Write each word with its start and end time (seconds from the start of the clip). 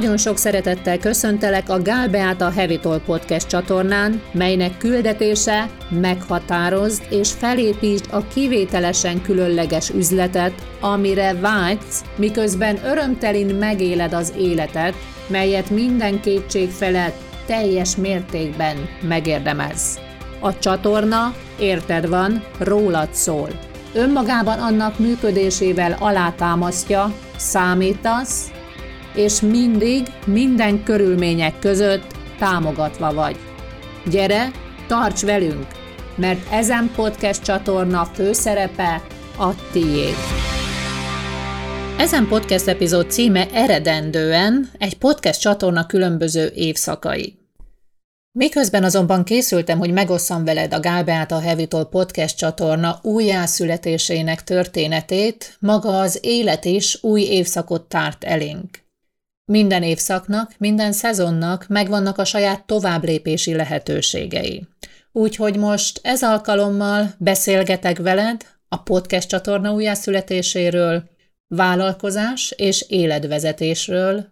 Nagyon 0.00 0.16
sok 0.16 0.36
szeretettel 0.36 0.98
köszöntelek 0.98 1.68
a 1.68 1.82
Gál 1.82 2.08
Beáta 2.08 2.50
Heavy 2.50 2.78
Talk 2.78 3.02
Podcast 3.02 3.46
csatornán, 3.46 4.22
melynek 4.32 4.78
küldetése 4.78 5.70
meghatározd 5.88 7.02
és 7.10 7.32
felépítsd 7.32 8.04
a 8.10 8.26
kivételesen 8.26 9.22
különleges 9.22 9.90
üzletet, 9.90 10.52
amire 10.80 11.34
vágysz, 11.34 12.04
miközben 12.16 12.78
örömtelin 12.84 13.54
megéled 13.54 14.12
az 14.12 14.32
életet, 14.38 14.94
melyet 15.26 15.70
minden 15.70 16.20
kétség 16.20 16.70
felett 16.70 17.20
teljes 17.46 17.96
mértékben 17.96 18.76
megérdemelsz. 19.08 19.98
A 20.40 20.58
csatorna, 20.58 21.34
érted 21.58 22.08
van, 22.08 22.44
rólad 22.58 23.14
szól. 23.14 23.48
Önmagában 23.94 24.58
annak 24.58 24.98
működésével 24.98 25.96
alátámasztja, 25.98 27.14
számítasz, 27.36 28.50
és 29.20 29.40
mindig, 29.40 30.06
minden 30.26 30.82
körülmények 30.82 31.58
között 31.58 32.14
támogatva 32.38 33.12
vagy. 33.12 33.36
Gyere, 34.10 34.50
tarts 34.86 35.20
velünk, 35.20 35.66
mert 36.16 36.52
ezen 36.52 36.90
podcast 36.94 37.42
csatorna 37.42 38.04
főszerepe 38.04 39.02
a 39.38 39.70
tiéd. 39.72 40.14
Ezen 41.98 42.26
podcast 42.28 42.66
epizód 42.66 43.10
címe 43.10 43.48
eredendően 43.52 44.70
egy 44.78 44.98
podcast 44.98 45.40
csatorna 45.40 45.86
különböző 45.86 46.52
évszakai. 46.54 47.38
Miközben 48.32 48.84
azonban 48.84 49.24
készültem, 49.24 49.78
hogy 49.78 49.92
megosszam 49.92 50.44
veled 50.44 50.74
a 50.74 50.80
Gál 50.80 51.04
Beáta 51.04 51.40
Hevitol 51.40 51.84
podcast 51.84 52.36
csatorna 52.36 52.98
újjászületésének 53.02 54.44
történetét, 54.44 55.56
maga 55.58 56.00
az 56.00 56.18
élet 56.22 56.64
is 56.64 56.98
új 57.02 57.22
évszakot 57.22 57.82
tárt 57.88 58.24
elénk. 58.24 58.88
Minden 59.50 59.82
évszaknak, 59.82 60.54
minden 60.58 60.92
szezonnak 60.92 61.66
megvannak 61.68 62.18
a 62.18 62.24
saját 62.24 62.66
továbblépési 62.66 63.54
lehetőségei. 63.54 64.66
Úgyhogy 65.12 65.56
most 65.56 66.00
ez 66.02 66.22
alkalommal 66.22 67.14
beszélgetek 67.18 67.98
veled 67.98 68.46
a 68.68 68.82
podcast 68.82 69.28
csatorna 69.28 69.72
újjászületéséről, 69.72 71.08
vállalkozás 71.46 72.54
és 72.56 72.84
életvezetésről, 72.88 74.26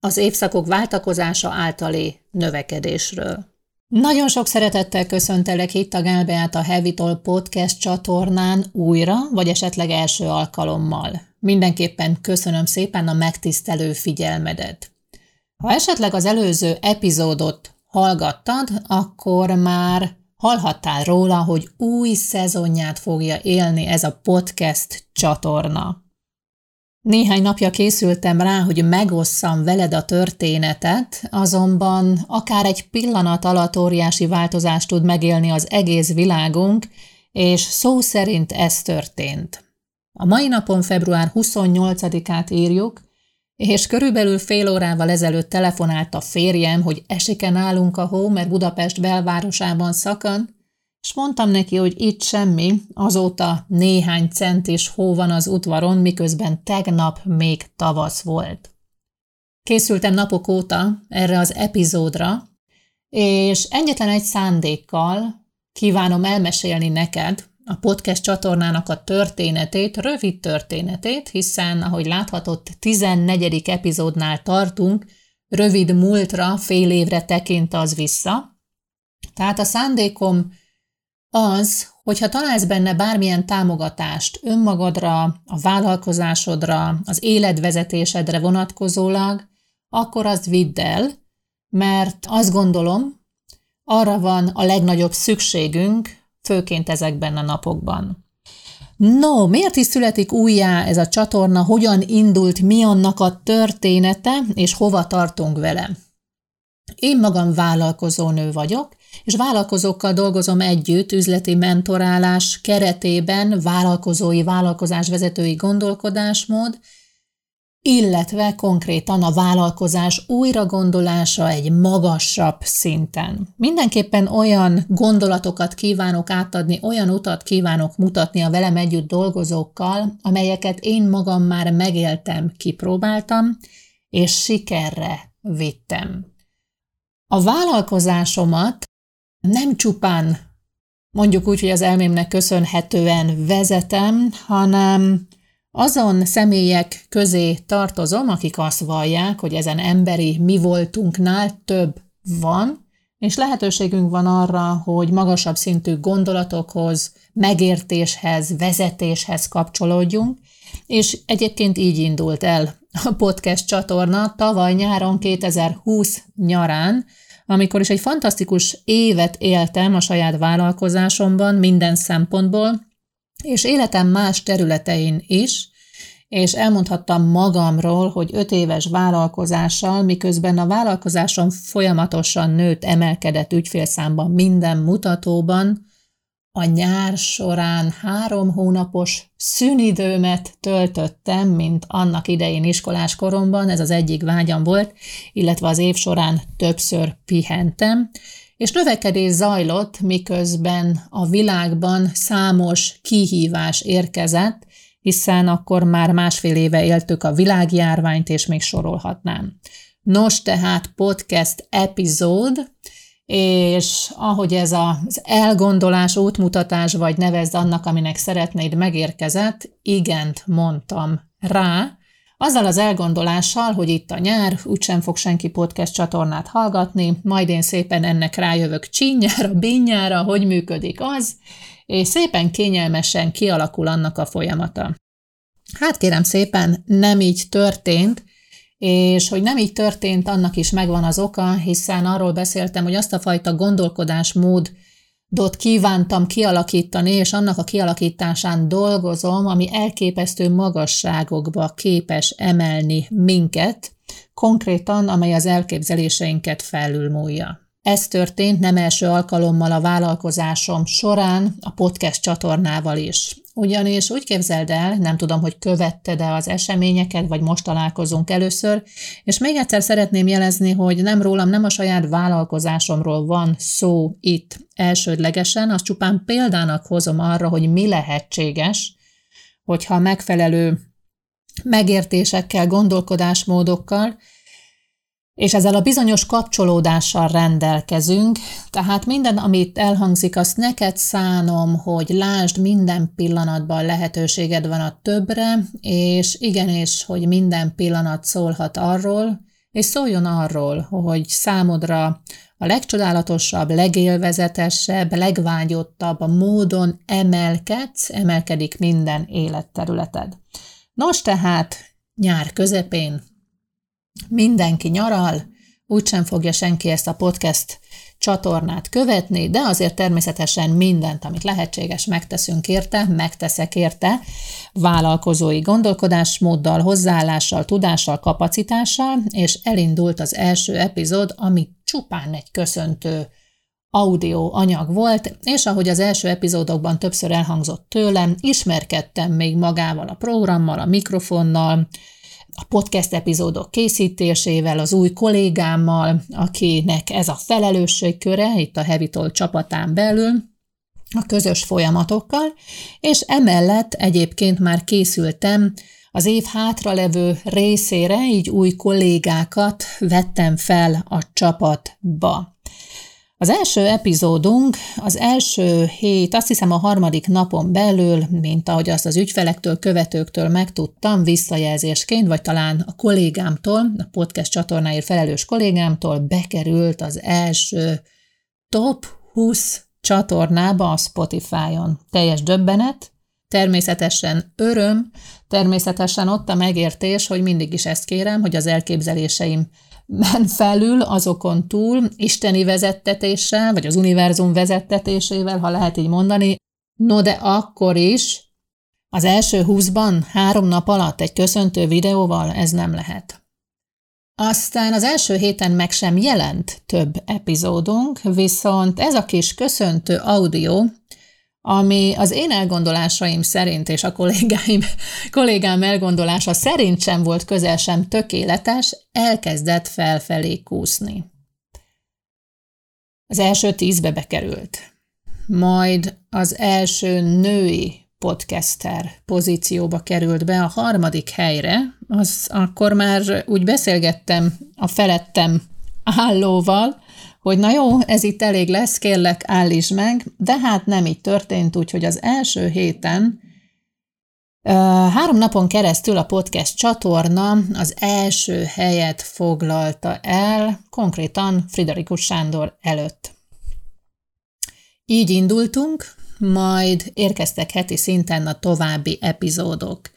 az 0.00 0.16
évszakok 0.16 0.66
váltakozása 0.66 1.50
általi 1.52 2.20
növekedésről. 2.30 3.53
Nagyon 4.00 4.28
sok 4.28 4.46
szeretettel 4.46 5.06
köszöntelek 5.06 5.74
itt 5.74 5.94
a 5.94 6.02
Gálbeát 6.02 6.54
a 6.54 6.62
Hevitol 6.62 7.16
podcast 7.16 7.80
csatornán 7.80 8.64
újra, 8.72 9.14
vagy 9.30 9.48
esetleg 9.48 9.90
első 9.90 10.24
alkalommal. 10.24 11.20
Mindenképpen 11.38 12.20
köszönöm 12.20 12.64
szépen 12.64 13.08
a 13.08 13.12
megtisztelő 13.12 13.92
figyelmedet. 13.92 14.90
Ha 15.56 15.72
esetleg 15.72 16.14
az 16.14 16.24
előző 16.24 16.76
epizódot 16.80 17.74
hallgattad, 17.86 18.68
akkor 18.86 19.50
már 19.50 20.16
hallhattál 20.36 21.04
róla, 21.04 21.36
hogy 21.36 21.68
új 21.76 22.14
szezonját 22.14 22.98
fogja 22.98 23.36
élni 23.42 23.86
ez 23.86 24.04
a 24.04 24.20
podcast 24.22 25.08
csatorna. 25.12 26.03
Néhány 27.04 27.42
napja 27.42 27.70
készültem 27.70 28.40
rá, 28.40 28.60
hogy 28.60 28.84
megosszam 28.88 29.64
veled 29.64 29.94
a 29.94 30.04
történetet, 30.04 31.28
azonban 31.30 32.24
akár 32.26 32.64
egy 32.64 32.88
pillanat 32.88 33.44
alatt 33.44 33.76
óriási 33.76 34.26
változást 34.26 34.88
tud 34.88 35.04
megélni 35.04 35.50
az 35.50 35.70
egész 35.70 36.12
világunk, 36.12 36.86
és 37.32 37.60
szó 37.60 38.00
szerint 38.00 38.52
ez 38.52 38.82
történt. 38.82 39.64
A 40.12 40.24
mai 40.24 40.48
napon 40.48 40.82
február 40.82 41.30
28-át 41.34 42.50
írjuk, 42.50 43.00
és 43.56 43.86
körülbelül 43.86 44.38
fél 44.38 44.68
órával 44.68 45.10
ezelőtt 45.10 45.48
telefonált 45.48 46.14
a 46.14 46.20
férjem, 46.20 46.82
hogy 46.82 47.02
állunk 47.40 47.96
a 47.96 48.06
hó, 48.06 48.28
mert 48.28 48.48
Budapest 48.48 49.00
belvárosában 49.00 49.92
szakad, 49.92 50.40
és 51.04 51.14
mondtam 51.14 51.50
neki, 51.50 51.76
hogy 51.76 52.00
itt 52.00 52.22
semmi, 52.22 52.80
azóta 52.94 53.64
néhány 53.68 54.28
centis 54.28 54.88
hó 54.88 55.14
van 55.14 55.30
az 55.30 55.46
udvaron, 55.46 55.98
miközben 55.98 56.64
tegnap 56.64 57.24
még 57.24 57.66
tavasz 57.76 58.22
volt. 58.22 58.74
Készültem 59.62 60.14
napok 60.14 60.48
óta 60.48 61.02
erre 61.08 61.38
az 61.38 61.54
epizódra, 61.54 62.48
és 63.08 63.62
egyetlen 63.62 64.08
egy 64.08 64.22
szándékkal 64.22 65.46
kívánom 65.72 66.24
elmesélni 66.24 66.88
neked 66.88 67.48
a 67.64 67.74
podcast 67.74 68.22
csatornának 68.22 68.88
a 68.88 69.04
történetét, 69.04 69.96
rövid 69.96 70.40
történetét, 70.40 71.28
hiszen, 71.28 71.82
ahogy 71.82 72.06
láthatod, 72.06 72.62
14. 72.78 73.62
epizódnál 73.68 74.42
tartunk, 74.42 75.06
rövid 75.48 75.94
múltra, 75.94 76.56
fél 76.56 76.90
évre 76.90 77.22
tekint 77.22 77.74
az 77.74 77.94
vissza. 77.94 78.58
Tehát 79.34 79.58
a 79.58 79.64
szándékom 79.64 80.52
az, 81.34 81.88
hogyha 82.02 82.28
találsz 82.28 82.64
benne 82.64 82.94
bármilyen 82.94 83.46
támogatást 83.46 84.40
önmagadra, 84.42 85.22
a 85.46 85.58
vállalkozásodra, 85.62 87.00
az 87.04 87.22
életvezetésedre 87.22 88.38
vonatkozólag, 88.38 89.48
akkor 89.88 90.26
azt 90.26 90.44
vidd 90.44 90.80
el, 90.80 91.10
mert 91.68 92.26
azt 92.28 92.52
gondolom, 92.52 93.20
arra 93.84 94.18
van 94.18 94.48
a 94.48 94.64
legnagyobb 94.64 95.12
szükségünk, 95.12 96.08
főként 96.42 96.88
ezekben 96.88 97.36
a 97.36 97.42
napokban. 97.42 98.24
No, 98.96 99.46
miért 99.46 99.76
is 99.76 99.86
születik 99.86 100.32
újjá 100.32 100.84
ez 100.84 100.96
a 100.96 101.08
csatorna, 101.08 101.62
hogyan 101.62 102.02
indult, 102.02 102.60
mi 102.60 102.82
annak 102.82 103.20
a 103.20 103.40
története, 103.42 104.38
és 104.54 104.74
hova 104.74 105.06
tartunk 105.06 105.58
vele? 105.58 105.90
Én 106.94 107.20
magam 107.20 107.54
vállalkozó 107.54 108.30
nő 108.30 108.52
vagyok, 108.52 108.96
és 109.24 109.36
vállalkozókkal 109.36 110.12
dolgozom 110.12 110.60
együtt 110.60 111.12
üzleti 111.12 111.54
mentorálás 111.54 112.60
keretében 112.60 113.60
vállalkozói, 113.62 114.42
vállalkozásvezetői 114.42 115.54
gondolkodásmód, 115.54 116.78
illetve 117.86 118.54
konkrétan 118.54 119.22
a 119.22 119.32
vállalkozás 119.32 120.24
újragondolása 120.26 121.48
egy 121.48 121.72
magasabb 121.72 122.56
szinten. 122.60 123.48
Mindenképpen 123.56 124.26
olyan 124.26 124.84
gondolatokat 124.88 125.74
kívánok 125.74 126.30
átadni, 126.30 126.78
olyan 126.82 127.10
utat 127.10 127.42
kívánok 127.42 127.96
mutatni 127.96 128.40
a 128.40 128.50
velem 128.50 128.76
együtt 128.76 129.06
dolgozókkal, 129.08 130.16
amelyeket 130.22 130.78
én 130.80 131.08
magam 131.08 131.42
már 131.42 131.72
megéltem, 131.72 132.52
kipróbáltam, 132.56 133.56
és 134.10 134.42
sikerre 134.42 135.32
vittem. 135.40 136.26
A 137.26 137.42
vállalkozásomat 137.42 138.84
nem 139.48 139.76
csupán 139.76 140.38
mondjuk 141.10 141.48
úgy, 141.48 141.60
hogy 141.60 141.70
az 141.70 141.82
elmémnek 141.82 142.28
köszönhetően 142.28 143.46
vezetem, 143.46 144.30
hanem 144.46 145.26
azon 145.70 146.24
személyek 146.24 147.06
közé 147.08 147.54
tartozom, 147.54 148.28
akik 148.28 148.58
azt 148.58 148.80
vallják, 148.80 149.40
hogy 149.40 149.54
ezen 149.54 149.78
emberi 149.78 150.38
mi 150.38 150.58
voltunknál 150.58 151.62
több 151.64 152.00
van, 152.40 152.86
és 153.18 153.36
lehetőségünk 153.36 154.10
van 154.10 154.26
arra, 154.26 154.80
hogy 154.84 155.10
magasabb 155.10 155.56
szintű 155.56 156.00
gondolatokhoz, 156.00 157.12
megértéshez, 157.32 158.56
vezetéshez 158.58 159.48
kapcsolódjunk, 159.48 160.38
és 160.86 161.18
egyébként 161.26 161.78
így 161.78 161.98
indult 161.98 162.42
el 162.42 162.74
a 163.04 163.12
podcast 163.16 163.66
csatorna 163.66 164.34
tavaly 164.36 164.72
nyáron 164.72 165.18
2020 165.18 166.22
nyarán, 166.36 167.04
amikor 167.46 167.80
is 167.80 167.90
egy 167.90 168.00
fantasztikus 168.00 168.78
évet 168.84 169.36
éltem 169.38 169.94
a 169.94 170.00
saját 170.00 170.38
vállalkozásomban 170.38 171.54
minden 171.54 171.96
szempontból, 171.96 172.86
és 173.42 173.64
életem 173.64 174.08
más 174.08 174.42
területein 174.42 175.24
is, 175.26 175.68
és 176.28 176.52
elmondhattam 176.52 177.22
magamról, 177.22 178.08
hogy 178.08 178.30
öt 178.32 178.50
éves 178.50 178.86
vállalkozással, 178.86 180.02
miközben 180.02 180.58
a 180.58 180.66
vállalkozásom 180.66 181.50
folyamatosan 181.50 182.50
nőtt, 182.50 182.84
emelkedett 182.84 183.52
ügyfélszámban 183.52 184.30
minden 184.30 184.78
mutatóban, 184.78 185.86
a 186.56 186.64
nyár 186.64 187.18
során 187.18 187.90
három 187.90 188.52
hónapos 188.52 189.30
szünidőmet 189.36 190.56
töltöttem, 190.60 191.48
mint 191.48 191.84
annak 191.88 192.28
idején 192.28 192.64
iskolás 192.64 193.16
koromban, 193.16 193.68
ez 193.68 193.80
az 193.80 193.90
egyik 193.90 194.22
vágyam 194.22 194.64
volt, 194.64 194.92
illetve 195.32 195.68
az 195.68 195.78
év 195.78 195.94
során 195.94 196.40
többször 196.56 197.16
pihentem, 197.24 198.10
és 198.56 198.72
növekedés 198.72 199.32
zajlott, 199.32 200.00
miközben 200.00 201.00
a 201.08 201.26
világban 201.26 202.10
számos 202.12 202.98
kihívás 203.02 203.80
érkezett, 203.80 204.66
hiszen 205.00 205.48
akkor 205.48 205.82
már 205.82 206.12
másfél 206.12 206.56
éve 206.56 206.84
éltük 206.84 207.22
a 207.22 207.32
világjárványt, 207.32 208.28
és 208.28 208.46
még 208.46 208.62
sorolhatnám. 208.62 209.58
Nos, 210.02 210.42
tehát 210.42 210.92
podcast 210.96 211.66
epizód, 211.70 212.70
és 213.26 214.12
ahogy 214.16 214.54
ez 214.54 214.72
az 214.72 215.20
elgondolás, 215.24 216.16
útmutatás, 216.16 216.94
vagy 216.94 217.16
nevezd 217.16 217.54
annak, 217.54 217.86
aminek 217.86 218.16
szeretnéd 218.16 218.74
megérkezett, 218.74 219.70
igent 219.82 220.42
mondtam 220.46 221.20
rá, 221.38 221.98
Azzal 222.36 222.66
az 222.66 222.78
elgondolással, 222.78 223.72
hogy 223.72 223.88
itt 223.88 224.10
a 224.10 224.18
nyár, 224.18 224.60
úgysem 224.64 225.00
fog 225.00 225.16
senki 225.16 225.48
podcast 225.48 225.94
csatornát 225.94 226.46
hallgatni, 226.46 227.18
majd 227.22 227.48
én 227.48 227.62
szépen 227.62 228.04
ennek 228.04 228.34
rájövök 228.34 228.88
csinyára, 228.88 229.52
bényára, 229.54 230.22
hogy 230.22 230.46
működik 230.46 231.00
az, 231.00 231.34
és 231.86 232.08
szépen 232.08 232.50
kényelmesen 232.50 233.32
kialakul 233.32 233.86
annak 233.86 234.18
a 234.18 234.26
folyamata. 234.26 234.94
Hát 235.78 235.96
kérem 235.96 236.22
szépen, 236.22 236.82
nem 236.86 237.20
így 237.20 237.42
történt, 237.48 238.24
és 238.78 239.28
hogy 239.28 239.42
nem 239.42 239.56
így 239.56 239.72
történt, 239.72 240.28
annak 240.28 240.56
is 240.56 240.70
megvan 240.70 241.04
az 241.04 241.18
oka, 241.18 241.52
hiszen 241.52 242.06
arról 242.06 242.32
beszéltem, 242.32 242.84
hogy 242.84 242.94
azt 242.94 243.12
a 243.12 243.18
fajta 243.18 243.54
gondolkodásmód 243.54 244.72
dot 245.28 245.56
kívántam 245.56 246.26
kialakítani, 246.26 247.10
és 247.10 247.32
annak 247.32 247.58
a 247.58 247.64
kialakításán 247.64 248.68
dolgozom, 248.68 249.46
ami 249.46 249.68
elképesztő 249.72 250.50
magasságokba 250.50 251.68
képes 251.68 252.30
emelni 252.30 253.06
minket, 253.10 253.92
konkrétan, 254.34 255.08
amely 255.08 255.34
az 255.34 255.46
elképzeléseinket 255.46 256.62
felülmúlja. 256.62 257.58
Ez 257.82 258.08
történt 258.08 258.60
nem 258.60 258.76
első 258.76 259.06
alkalommal 259.06 259.72
a 259.72 259.80
vállalkozásom 259.80 260.84
során, 260.84 261.54
a 261.60 261.70
podcast 261.70 262.22
csatornával 262.22 262.96
is. 262.96 263.36
Ugyanis 263.56 264.10
úgy 264.10 264.24
képzeld 264.24 264.70
el, 264.70 264.94
nem 264.96 265.16
tudom, 265.16 265.40
hogy 265.40 265.58
követted-e 265.58 266.32
az 266.32 266.48
eseményeket, 266.48 267.28
vagy 267.28 267.40
most 267.40 267.64
találkozunk 267.64 268.30
először, 268.30 268.82
és 269.24 269.38
még 269.38 269.56
egyszer 269.56 269.82
szeretném 269.82 270.26
jelezni, 270.26 270.72
hogy 270.72 271.02
nem 271.02 271.22
rólam, 271.22 271.48
nem 271.48 271.64
a 271.64 271.68
saját 271.70 272.08
vállalkozásomról 272.08 273.26
van 273.26 273.54
szó 273.58 274.16
itt 274.20 274.58
elsődlegesen, 274.74 275.70
azt 275.70 275.84
csupán 275.84 276.22
példának 276.26 276.86
hozom 276.86 277.18
arra, 277.18 277.48
hogy 277.48 277.72
mi 277.72 277.88
lehetséges, 277.88 278.96
hogyha 279.64 279.98
megfelelő 279.98 280.78
megértésekkel, 281.62 282.66
gondolkodásmódokkal, 282.66 284.18
és 285.34 285.54
ezzel 285.54 285.74
a 285.74 285.80
bizonyos 285.80 286.26
kapcsolódással 286.26 287.28
rendelkezünk, 287.28 288.38
tehát 288.70 289.06
minden, 289.06 289.36
amit 289.36 289.78
elhangzik, 289.78 290.36
azt 290.36 290.56
neked 290.56 290.96
szánom, 290.96 291.78
hogy 291.78 292.08
lásd, 292.08 292.58
minden 292.58 293.12
pillanatban 293.16 293.84
lehetőséged 293.84 294.66
van 294.66 294.80
a 294.80 294.98
többre, 295.02 295.58
és 295.80 296.36
igenis, 296.40 297.04
hogy 297.04 297.26
minden 297.26 297.74
pillanat 297.74 298.24
szólhat 298.24 298.76
arról, 298.76 299.40
és 299.70 299.84
szóljon 299.84 300.24
arról, 300.24 300.80
hogy 300.80 301.28
számodra 301.28 302.22
a 302.58 302.66
legcsodálatosabb, 302.66 303.70
legélvezetesebb, 303.70 305.14
legvágyottabb 305.14 306.36
módon 306.36 307.00
emelkedsz, 307.06 308.10
emelkedik 308.10 308.78
minden 308.78 309.24
életterületed. 309.28 310.32
Nos 310.94 311.22
tehát, 311.22 311.76
nyár 312.14 312.52
közepén 312.52 313.22
mindenki 314.28 314.88
nyaral, 314.88 315.42
úgysem 315.86 316.24
fogja 316.24 316.52
senki 316.52 316.90
ezt 316.90 317.06
a 317.06 317.14
podcast 317.14 317.80
csatornát 318.18 318.88
követni, 318.88 319.50
de 319.50 319.58
azért 319.58 319.94
természetesen 319.94 320.70
mindent, 320.70 321.24
amit 321.24 321.42
lehetséges, 321.42 322.04
megteszünk 322.04 322.68
érte, 322.68 323.04
megteszek 323.04 323.74
érte, 323.74 324.20
vállalkozói 324.72 325.60
gondolkodásmóddal, 325.60 326.80
hozzáállással, 326.80 327.64
tudással, 327.64 328.20
kapacitással, 328.20 329.18
és 329.30 329.58
elindult 329.62 330.20
az 330.20 330.34
első 330.34 330.76
epizód, 330.76 331.34
ami 331.36 331.68
csupán 331.84 332.34
egy 332.34 332.50
köszöntő 332.50 333.28
audio 333.90 334.54
anyag 334.54 334.92
volt, 334.92 335.38
és 335.42 335.66
ahogy 335.66 335.88
az 335.88 335.98
első 335.98 336.28
epizódokban 336.28 336.98
többször 336.98 337.30
elhangzott 337.30 337.86
tőlem, 337.88 338.34
ismerkedtem 338.40 339.32
még 339.32 339.56
magával 339.56 340.08
a 340.08 340.14
programmal, 340.14 340.78
a 340.78 340.86
mikrofonnal, 340.86 341.88
a 342.54 342.64
podcast 342.64 343.12
epizódok 343.12 343.70
készítésével, 343.70 344.78
az 344.78 344.92
új 344.92 345.12
kollégámmal, 345.12 346.22
akinek 346.30 347.10
ez 347.10 347.28
a 347.28 347.34
felelősségköre 347.34 348.60
itt 348.60 348.76
a 348.76 348.82
Hevitol 348.82 349.30
csapatán 349.30 349.94
belül, 349.94 350.30
a 351.16 351.24
közös 351.26 351.64
folyamatokkal, 351.64 352.54
és 353.00 353.20
emellett 353.20 353.92
egyébként 353.92 354.58
már 354.58 354.84
készültem 354.84 355.74
az 356.10 356.26
év 356.26 356.44
hátralevő 356.44 357.38
részére, 357.44 358.28
így 358.28 358.50
új 358.50 358.76
kollégákat 358.76 359.84
vettem 359.98 360.56
fel 360.56 361.04
a 361.08 361.18
csapatba. 361.32 362.53
Az 363.44 363.50
első 363.50 363.86
epizódunk 363.86 364.76
az 364.96 365.16
első 365.16 365.86
hét, 365.86 366.34
azt 366.34 366.46
hiszem 366.46 366.70
a 366.70 366.76
harmadik 366.76 367.26
napon 367.26 367.72
belül, 367.72 368.24
mint 368.30 368.68
ahogy 368.68 368.90
azt 368.90 369.06
az 369.06 369.16
ügyfelektől, 369.16 369.78
követőktől 369.78 370.48
megtudtam, 370.48 371.24
visszajelzésként, 371.24 372.26
vagy 372.26 372.42
talán 372.42 372.84
a 372.86 372.94
kollégámtól, 372.96 373.92
a 373.98 374.08
podcast 374.10 374.50
csatornáért 374.50 375.04
felelős 375.04 375.44
kollégámtól 375.44 376.18
bekerült 376.18 377.00
az 377.00 377.20
első 377.22 378.02
top 378.68 379.06
20 379.32 379.84
csatornába 380.00 380.92
a 380.92 380.96
Spotify-on. 380.96 381.98
Teljes 382.10 382.42
döbbenet, 382.42 383.12
természetesen 383.48 384.52
öröm, 384.56 385.10
természetesen 385.48 386.28
ott 386.28 386.48
a 386.48 386.54
megértés, 386.54 387.26
hogy 387.26 387.42
mindig 387.42 387.72
is 387.72 387.86
ezt 387.86 388.04
kérem, 388.04 388.40
hogy 388.40 388.56
az 388.56 388.66
elképzeléseim 388.66 389.68
men 390.06 390.46
felül, 390.46 391.00
azokon 391.02 391.68
túl, 391.68 392.08
isteni 392.16 392.64
vezettetéssel, 392.64 393.72
vagy 393.72 393.86
az 393.86 393.96
univerzum 393.96 394.52
vezettetésével, 394.52 395.58
ha 395.58 395.70
lehet 395.70 395.96
így 395.96 396.08
mondani, 396.08 396.56
no 396.96 397.22
de 397.22 397.30
akkor 397.30 397.96
is 397.96 398.52
az 399.08 399.24
első 399.24 399.62
húszban 399.62 400.22
három 400.22 400.66
nap 400.66 400.88
alatt 400.88 401.20
egy 401.20 401.32
köszöntő 401.32 401.86
videóval 401.86 402.50
ez 402.50 402.70
nem 402.70 402.94
lehet. 402.94 403.42
Aztán 404.36 404.92
az 404.92 405.02
első 405.02 405.36
héten 405.36 405.70
meg 405.70 405.90
sem 405.90 406.16
jelent 406.16 406.82
több 406.86 407.22
epizódunk, 407.24 408.20
viszont 408.22 409.00
ez 409.00 409.14
a 409.14 409.24
kis 409.24 409.54
köszöntő 409.54 410.16
audio 410.16 410.84
ami 411.66 412.14
az 412.16 412.30
én 412.30 412.50
elgondolásaim 412.50 413.42
szerint 413.42 413.88
és 413.88 414.04
a 414.04 414.12
kollégáim, 414.12 414.80
kollégám 415.30 415.82
elgondolása 415.82 416.52
szerint 416.52 417.00
sem 417.00 417.22
volt 417.22 417.44
közel 417.44 417.76
sem 417.76 418.08
tökéletes, 418.08 418.96
elkezdett 419.12 419.88
felfelé 419.88 420.62
kúszni. 420.62 421.24
Az 423.26 423.38
első 423.38 423.72
tízbe 423.72 424.10
bekerült. 424.12 424.78
Majd 425.46 426.16
az 426.30 426.58
első 426.58 427.20
női 427.20 428.00
podcaster 428.18 429.10
pozícióba 429.24 429.98
került 429.98 430.44
be 430.44 430.62
a 430.62 430.66
harmadik 430.66 431.30
helyre, 431.30 431.78
az 432.08 432.48
akkor 432.52 432.92
már 432.92 433.44
úgy 433.46 433.64
beszélgettem 433.64 434.58
a 434.76 434.86
felettem 434.86 435.62
állóval, 436.02 437.02
hogy 437.44 437.58
na 437.58 437.70
jó, 437.70 438.00
ez 438.00 438.22
itt 438.22 438.42
elég 438.42 438.68
lesz, 438.68 438.98
kérlek, 438.98 439.42
állíts 439.46 439.94
meg, 439.94 440.24
de 440.36 440.58
hát 440.58 440.86
nem 440.86 441.06
így 441.06 441.20
történt, 441.20 441.76
úgyhogy 441.76 442.04
az 442.04 442.22
első 442.22 442.68
héten 442.68 443.42
Három 445.10 445.36
napon 445.36 445.68
keresztül 445.68 446.16
a 446.16 446.24
podcast 446.24 446.76
csatorna 446.76 447.58
az 447.72 447.94
első 447.98 448.64
helyet 448.64 449.22
foglalta 449.22 450.18
el, 450.22 450.80
konkrétan 450.90 451.64
Friderikus 451.68 452.20
Sándor 452.20 452.76
előtt. 452.80 453.32
Így 455.04 455.30
indultunk, 455.30 456.14
majd 456.38 457.10
érkeztek 457.14 457.70
heti 457.70 457.96
szinten 457.96 458.46
a 458.46 458.58
további 458.58 459.18
epizódok. 459.20 460.10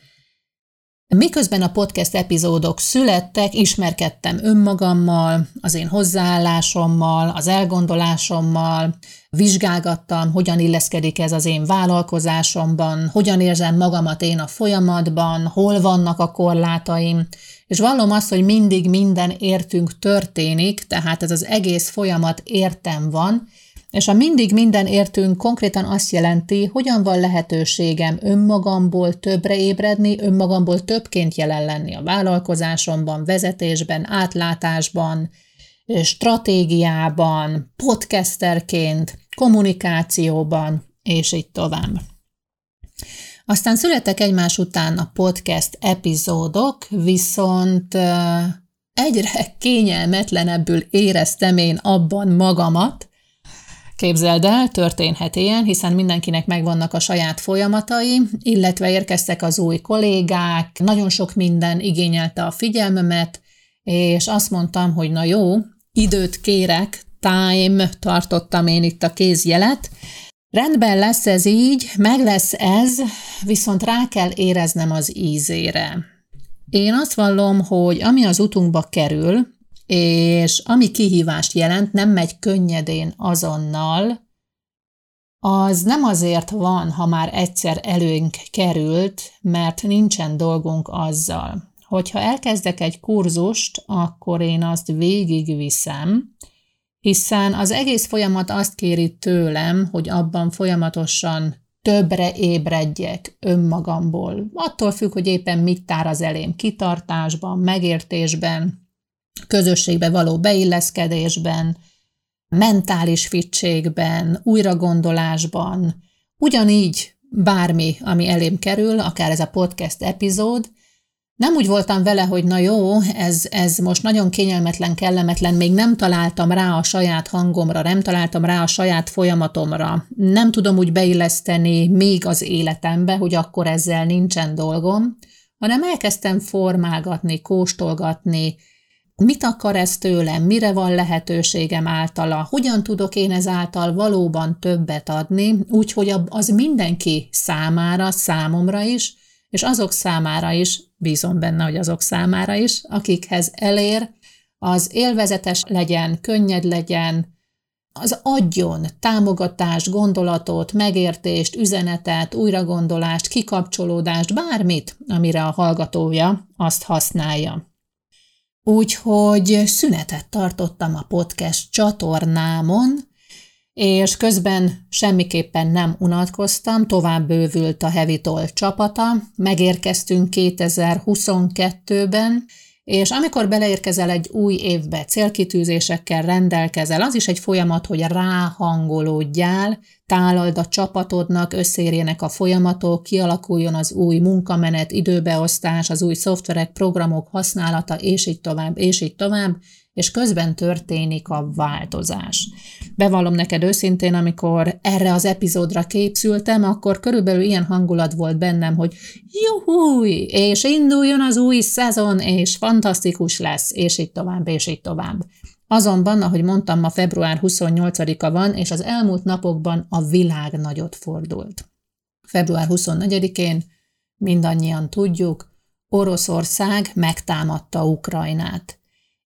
Miközben 1.16 1.62
a 1.62 1.72
podcast 1.72 2.16
epizódok 2.16 2.80
születtek, 2.80 3.54
ismerkedtem 3.54 4.40
önmagammal, 4.42 5.48
az 5.62 5.74
én 5.74 5.88
hozzáállásommal, 5.88 7.30
az 7.36 7.48
elgondolásommal, 7.48 8.96
vizsgálgattam, 9.30 10.32
hogyan 10.32 10.60
illeszkedik 10.60 11.20
ez 11.20 11.32
az 11.32 11.46
én 11.46 11.66
vállalkozásomban, 11.66 13.08
hogyan 13.08 13.42
érzem 13.42 13.78
magamat 13.78 14.22
én 14.22 14.40
a 14.40 14.48
folyamatban, 14.48 15.46
hol 15.46 15.82
vannak 15.82 16.20
a 16.20 16.32
korlátaim, 16.32 17.28
és 17.68 17.80
vallom 17.80 18.12
azt, 18.12 18.30
hogy 18.30 18.44
mindig 18.44 18.90
minden 18.90 19.30
értünk 19.40 20.00
történik, 20.00 20.88
tehát 20.88 21.24
ez 21.24 21.32
az 21.32 21.46
egész 21.46 21.90
folyamat 21.90 22.42
értem 22.46 23.10
van, 23.10 23.48
és 23.98 24.08
a 24.08 24.14
mindig 24.14 24.54
minden 24.54 24.88
értünk 24.88 25.38
konkrétan 25.38 25.86
azt 25.86 26.12
jelenti, 26.12 26.66
hogyan 26.66 27.04
van 27.04 27.20
lehetőségem 27.20 28.18
önmagamból 28.22 29.20
többre 29.20 29.58
ébredni, 29.58 30.20
önmagamból 30.20 30.84
többként 30.84 31.36
jelen 31.36 31.66
lenni 31.66 31.96
a 31.96 32.04
vállalkozásomban, 32.04 33.26
vezetésben, 33.26 34.10
átlátásban, 34.10 35.30
stratégiában, 36.04 37.74
podcasterként, 37.76 39.20
kommunikációban, 39.36 40.84
és 41.04 41.32
így 41.32 41.50
tovább. 41.50 42.02
Aztán 43.46 43.76
születtek 43.76 44.20
egymás 44.20 44.58
után 44.58 44.98
a 44.98 45.12
podcast 45.14 45.78
epizódok, 45.82 46.88
viszont 46.90 47.98
egyre 48.94 49.30
kényelmetlenebbül 49.60 50.80
éreztem 50.90 51.58
én 51.58 51.76
abban 51.76 52.28
magamat, 52.28 53.07
Képzeld 53.98 54.46
el, 54.46 54.68
történhet 54.68 55.36
ilyen, 55.36 55.64
hiszen 55.64 55.94
mindenkinek 55.94 56.46
megvannak 56.46 56.94
a 56.94 57.00
saját 57.00 57.40
folyamatai, 57.40 58.22
illetve 58.42 58.92
érkeztek 58.92 59.42
az 59.42 59.60
új 59.60 59.78
kollégák, 59.78 60.80
nagyon 60.84 61.10
sok 61.10 61.34
minden 61.34 61.80
igényelte 61.80 62.46
a 62.46 62.52
figyelmemet, 62.52 63.42
és 63.84 64.28
azt 64.28 64.50
mondtam, 64.50 64.94
hogy 64.94 65.12
na 65.12 65.24
jó, 65.24 65.56
időt 65.92 66.42
kérek, 66.42 67.02
time, 67.20 67.90
tartottam 68.00 68.68
én 68.68 68.84
itt 68.84 69.04
a 69.04 69.14
kézjelet, 69.14 69.90
Rendben 70.50 70.98
lesz 70.98 71.28
ez 71.28 71.46
így, 71.46 71.90
meg 71.98 72.20
lesz 72.20 72.54
ez, 72.54 73.02
viszont 73.46 73.84
rá 73.84 74.08
kell 74.10 74.30
éreznem 74.36 74.92
az 74.92 75.18
ízére. 75.18 76.06
Én 76.70 76.94
azt 76.94 77.14
vallom, 77.14 77.66
hogy 77.66 78.02
ami 78.02 78.26
az 78.26 78.40
utunkba 78.40 78.82
kerül, 78.82 79.48
és 79.88 80.62
ami 80.66 80.92
kihívást 80.92 81.54
jelent, 81.54 81.94
nem 81.94 82.10
megy 82.10 82.40
könnyedén 82.40 83.14
azonnal, 83.18 84.26
az 85.40 85.82
nem 85.82 86.04
azért 86.04 86.50
van, 86.50 86.92
ha 86.92 87.06
már 87.06 87.30
egyszer 87.34 87.80
előnk 87.84 88.38
került, 88.52 89.22
mert 89.42 89.82
nincsen 89.82 90.38
dolgunk 90.38 90.88
azzal. 90.92 91.74
Hogyha 91.88 92.20
elkezdek 92.20 92.80
egy 92.80 93.00
kurzust, 93.00 93.84
akkor 93.86 94.42
én 94.42 94.64
azt 94.64 94.88
végigviszem, 94.88 96.36
hiszen 97.00 97.54
az 97.54 97.72
egész 97.72 98.08
folyamat 98.08 98.50
azt 98.50 98.76
kéri 98.76 99.18
tőlem, 99.18 99.88
hogy 99.92 100.10
abban 100.10 100.52
folyamatosan 100.52 101.56
többre 101.82 102.32
ébredjek 102.36 103.38
önmagamból. 103.40 104.50
Attól 104.54 104.92
függ, 104.92 105.14
hogy 105.14 105.28
éppen 105.28 105.60
mit 105.60 105.86
tár 105.86 106.08
az 106.08 106.22
elém 106.22 106.56
kitartásban, 106.56 107.60
megértésben, 107.60 108.87
közösségbe 109.48 110.10
való 110.10 110.40
beilleszkedésben, 110.40 111.78
mentális 112.50 113.28
fittségben, 113.28 114.40
újragondolásban, 114.44 115.96
ugyanígy 116.38 117.16
bármi, 117.30 117.96
ami 118.00 118.28
elém 118.28 118.60
kerül, 118.60 119.00
akár 119.00 119.32
ez 119.32 119.40
a 119.40 119.48
podcast 119.48 120.04
epizód, 120.04 120.70
nem 121.38 121.56
úgy 121.56 121.68
voltam 121.68 122.04
vele, 122.04 122.22
hogy 122.22 122.44
na 122.44 122.58
jó, 122.58 123.02
ez, 123.02 123.48
ez 123.50 123.78
most 123.78 124.04
nagyon 124.04 124.30
kényelmetlen, 124.30 124.96
kellemetlen, 124.96 125.54
még 125.54 125.74
nem 125.74 125.96
találtam 125.96 126.52
rá 126.52 126.78
a 126.78 126.84
saját 126.84 127.28
hangomra, 127.28 127.82
nem 127.82 128.02
találtam 128.02 128.46
rá 128.46 128.62
a 128.62 128.68
saját 128.68 129.10
folyamatomra, 129.10 130.06
nem 130.16 130.52
tudom 130.52 130.78
úgy 130.78 130.92
beilleszteni 130.92 131.88
még 131.88 132.26
az 132.26 132.42
életembe, 132.42 133.16
hogy 133.16 133.36
akkor 133.36 133.68
ezzel 133.68 134.06
nincsen 134.06 134.56
dolgom, 134.56 135.18
hanem 135.58 135.84
elkezdtem 135.84 136.40
formálgatni, 136.40 137.42
kóstolgatni, 137.42 138.56
mit 139.24 139.44
akar 139.44 139.76
ez 139.76 139.98
tőlem, 139.98 140.44
mire 140.44 140.72
van 140.72 140.96
lehetőségem 140.96 141.88
általa, 141.88 142.48
hogyan 142.50 142.84
tudok 142.84 143.16
én 143.16 143.32
ezáltal 143.32 143.94
valóban 143.94 144.60
többet 144.60 145.10
adni, 145.10 145.60
úgyhogy 145.70 146.14
az 146.30 146.48
mindenki 146.48 147.30
számára, 147.32 148.12
számomra 148.12 148.82
is, 148.82 149.16
és 149.50 149.64
azok 149.64 149.92
számára 149.92 150.52
is, 150.52 150.82
bízom 150.96 151.40
benne, 151.40 151.64
hogy 151.64 151.76
azok 151.76 152.02
számára 152.02 152.54
is, 152.54 152.82
akikhez 152.90 153.52
elér, 153.54 154.10
az 154.58 154.90
élvezetes 154.94 155.64
legyen, 155.68 156.22
könnyed 156.22 156.64
legyen, 156.64 157.36
az 157.94 158.20
adjon 158.24 158.86
támogatást, 159.00 159.90
gondolatot, 159.90 160.74
megértést, 160.74 161.56
üzenetet, 161.56 162.36
újragondolást, 162.36 163.28
kikapcsolódást, 163.28 164.34
bármit, 164.34 164.98
amire 165.08 165.46
a 165.46 165.52
hallgatója 165.52 166.48
azt 166.58 166.84
használja. 166.84 167.76
Úgyhogy 168.68 169.64
szünetet 169.66 170.30
tartottam 170.30 170.96
a 170.96 171.06
podcast 171.08 171.72
csatornámon, 171.72 173.00
és 173.74 174.18
közben 174.18 174.86
semmiképpen 174.90 175.68
nem 175.68 175.96
unatkoztam, 176.00 176.88
tovább 176.88 177.28
bővült 177.28 177.84
a 177.84 177.90
Hevitol 177.90 178.50
csapata, 178.50 179.12
megérkeztünk 179.36 180.28
2022-ben, 180.32 182.46
és 182.88 183.12
amikor 183.12 183.48
beleérkezel 183.48 184.10
egy 184.10 184.30
új 184.32 184.56
évbe, 184.56 185.06
célkitűzésekkel 185.06 186.22
rendelkezel, 186.22 187.02
az 187.02 187.16
is 187.16 187.28
egy 187.28 187.40
folyamat, 187.40 187.86
hogy 187.86 188.00
ráhangolódjál, 188.00 189.80
tálald 190.06 190.58
a 190.58 190.66
csapatodnak, 190.66 191.54
összérjenek 191.54 192.22
a 192.22 192.30
folyamatok, 192.30 193.04
kialakuljon 193.04 193.76
az 193.76 193.92
új 193.92 194.20
munkamenet, 194.20 194.92
időbeosztás, 194.92 195.90
az 195.90 196.02
új 196.02 196.14
szoftverek, 196.14 196.72
programok 196.72 197.28
használata, 197.28 197.96
és 197.96 198.26
így 198.26 198.42
tovább, 198.42 198.78
és 198.78 199.02
így 199.02 199.16
tovább, 199.16 199.56
és 199.98 200.12
közben 200.12 200.56
történik 200.56 201.30
a 201.30 201.50
változás. 201.56 202.50
Bevallom 202.96 203.34
neked 203.34 203.64
őszintén, 203.64 204.14
amikor 204.14 204.80
erre 204.82 205.14
az 205.14 205.26
epizódra 205.26 205.84
képszültem, 205.84 206.64
akkor 206.64 207.00
körülbelül 207.00 207.42
ilyen 207.42 207.64
hangulat 207.64 208.14
volt 208.14 208.38
bennem, 208.38 208.76
hogy 208.76 208.96
juhúj, 209.32 210.10
és 210.30 210.64
induljon 210.64 211.22
az 211.22 211.38
új 211.38 211.60
szezon, 211.60 212.20
és 212.20 212.56
fantasztikus 212.56 213.40
lesz, 213.40 213.72
és 213.74 213.98
így 213.98 214.12
tovább, 214.12 214.48
és 214.48 214.68
így 214.68 214.82
tovább. 214.82 215.26
Azonban, 215.68 216.22
ahogy 216.22 216.44
mondtam, 216.44 216.80
ma 216.80 216.90
február 216.90 217.40
28-a 217.42 218.32
van, 218.32 218.54
és 218.54 218.72
az 218.72 218.84
elmúlt 218.84 219.24
napokban 219.24 219.86
a 219.90 220.04
világ 220.04 220.52
nagyot 220.52 220.96
fordult. 220.96 221.70
Február 222.28 222.68
24-én 222.70 223.64
mindannyian 224.18 224.90
tudjuk, 224.90 225.56
Oroszország 225.90 226.92
megtámadta 226.94 227.86
Ukrajnát. 227.86 228.80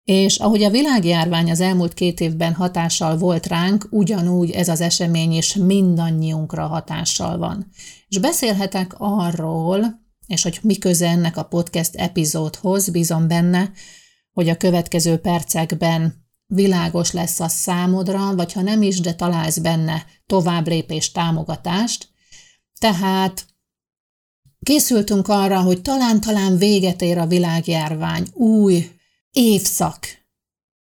És 0.10 0.38
ahogy 0.38 0.64
a 0.64 0.70
világjárvány 0.70 1.52
az 1.52 1.60
elmúlt 1.60 1.94
két 1.94 2.20
évben 2.20 2.54
hatással 2.54 3.18
volt 3.18 3.48
ránk, 3.48 3.88
ugyanúgy 3.90 4.52
ez 4.52 4.68
az 4.68 4.82
esemény 4.82 5.32
is 5.32 5.56
mindannyiunkra 5.56 6.68
hatással 6.68 7.38
van. 7.38 7.68
És 8.08 8.18
beszélhetek 8.18 8.96
arról, 8.98 10.02
és 10.28 10.44
hogy 10.44 10.60
mi 10.62 10.78
köze 10.78 11.08
ennek 11.08 11.38
a 11.38 11.44
podcast 11.44 11.96
epizódhoz, 11.96 12.90
bízom 12.90 13.28
benne, 13.28 13.72
hogy 14.32 14.50
a 14.50 14.58
következő 14.58 15.18
percekben 15.18 16.26
világos 16.46 17.12
lesz 17.12 17.40
a 17.40 17.48
számodra, 17.48 18.36
vagy 18.36 18.54
ha 18.54 18.62
nem 18.62 18.82
is, 18.82 19.00
de 19.00 19.14
találsz 19.14 19.58
benne 19.58 20.06
tovább 20.26 20.68
lépés 20.68 21.12
támogatást. 21.12 22.08
Tehát 22.80 23.46
készültünk 24.64 25.28
arra, 25.28 25.62
hogy 25.62 25.82
talán-talán 25.82 26.58
véget 26.58 27.02
ér 27.02 27.18
a 27.18 27.28
világjárvány, 27.28 28.28
új 28.34 28.99
évszak 29.32 30.20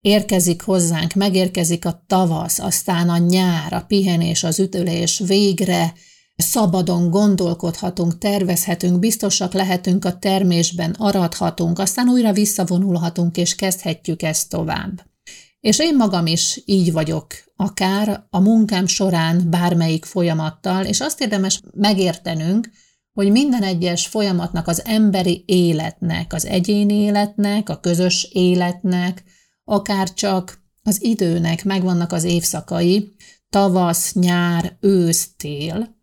érkezik 0.00 0.62
hozzánk, 0.62 1.14
megérkezik 1.14 1.84
a 1.84 2.04
tavasz, 2.06 2.58
aztán 2.58 3.08
a 3.08 3.18
nyár, 3.18 3.72
a 3.72 3.84
pihenés, 3.86 4.44
az 4.44 4.58
ütölés, 4.58 5.18
végre 5.18 5.94
szabadon 6.36 7.10
gondolkodhatunk, 7.10 8.18
tervezhetünk, 8.18 8.98
biztosak 8.98 9.52
lehetünk 9.52 10.04
a 10.04 10.18
termésben, 10.18 10.90
aradhatunk, 10.90 11.78
aztán 11.78 12.08
újra 12.08 12.32
visszavonulhatunk, 12.32 13.36
és 13.36 13.54
kezdhetjük 13.54 14.22
ezt 14.22 14.48
tovább. 14.48 15.04
És 15.60 15.78
én 15.78 15.96
magam 15.96 16.26
is 16.26 16.62
így 16.64 16.92
vagyok, 16.92 17.26
akár 17.56 18.26
a 18.30 18.40
munkám 18.40 18.86
során 18.86 19.50
bármelyik 19.50 20.04
folyamattal, 20.04 20.84
és 20.84 21.00
azt 21.00 21.20
érdemes 21.20 21.60
megértenünk, 21.74 22.70
hogy 23.16 23.30
minden 23.30 23.62
egyes 23.62 24.06
folyamatnak, 24.06 24.68
az 24.68 24.84
emberi 24.84 25.44
életnek, 25.46 26.32
az 26.32 26.46
egyéni 26.46 26.94
életnek, 26.94 27.68
a 27.68 27.80
közös 27.80 28.28
életnek, 28.32 29.24
akár 29.64 30.12
csak 30.14 30.62
az 30.82 31.02
időnek 31.02 31.64
megvannak 31.64 32.12
az 32.12 32.24
évszakai, 32.24 33.14
tavasz, 33.50 34.12
nyár, 34.12 34.76
ősz, 34.80 35.28
tél, 35.36 35.94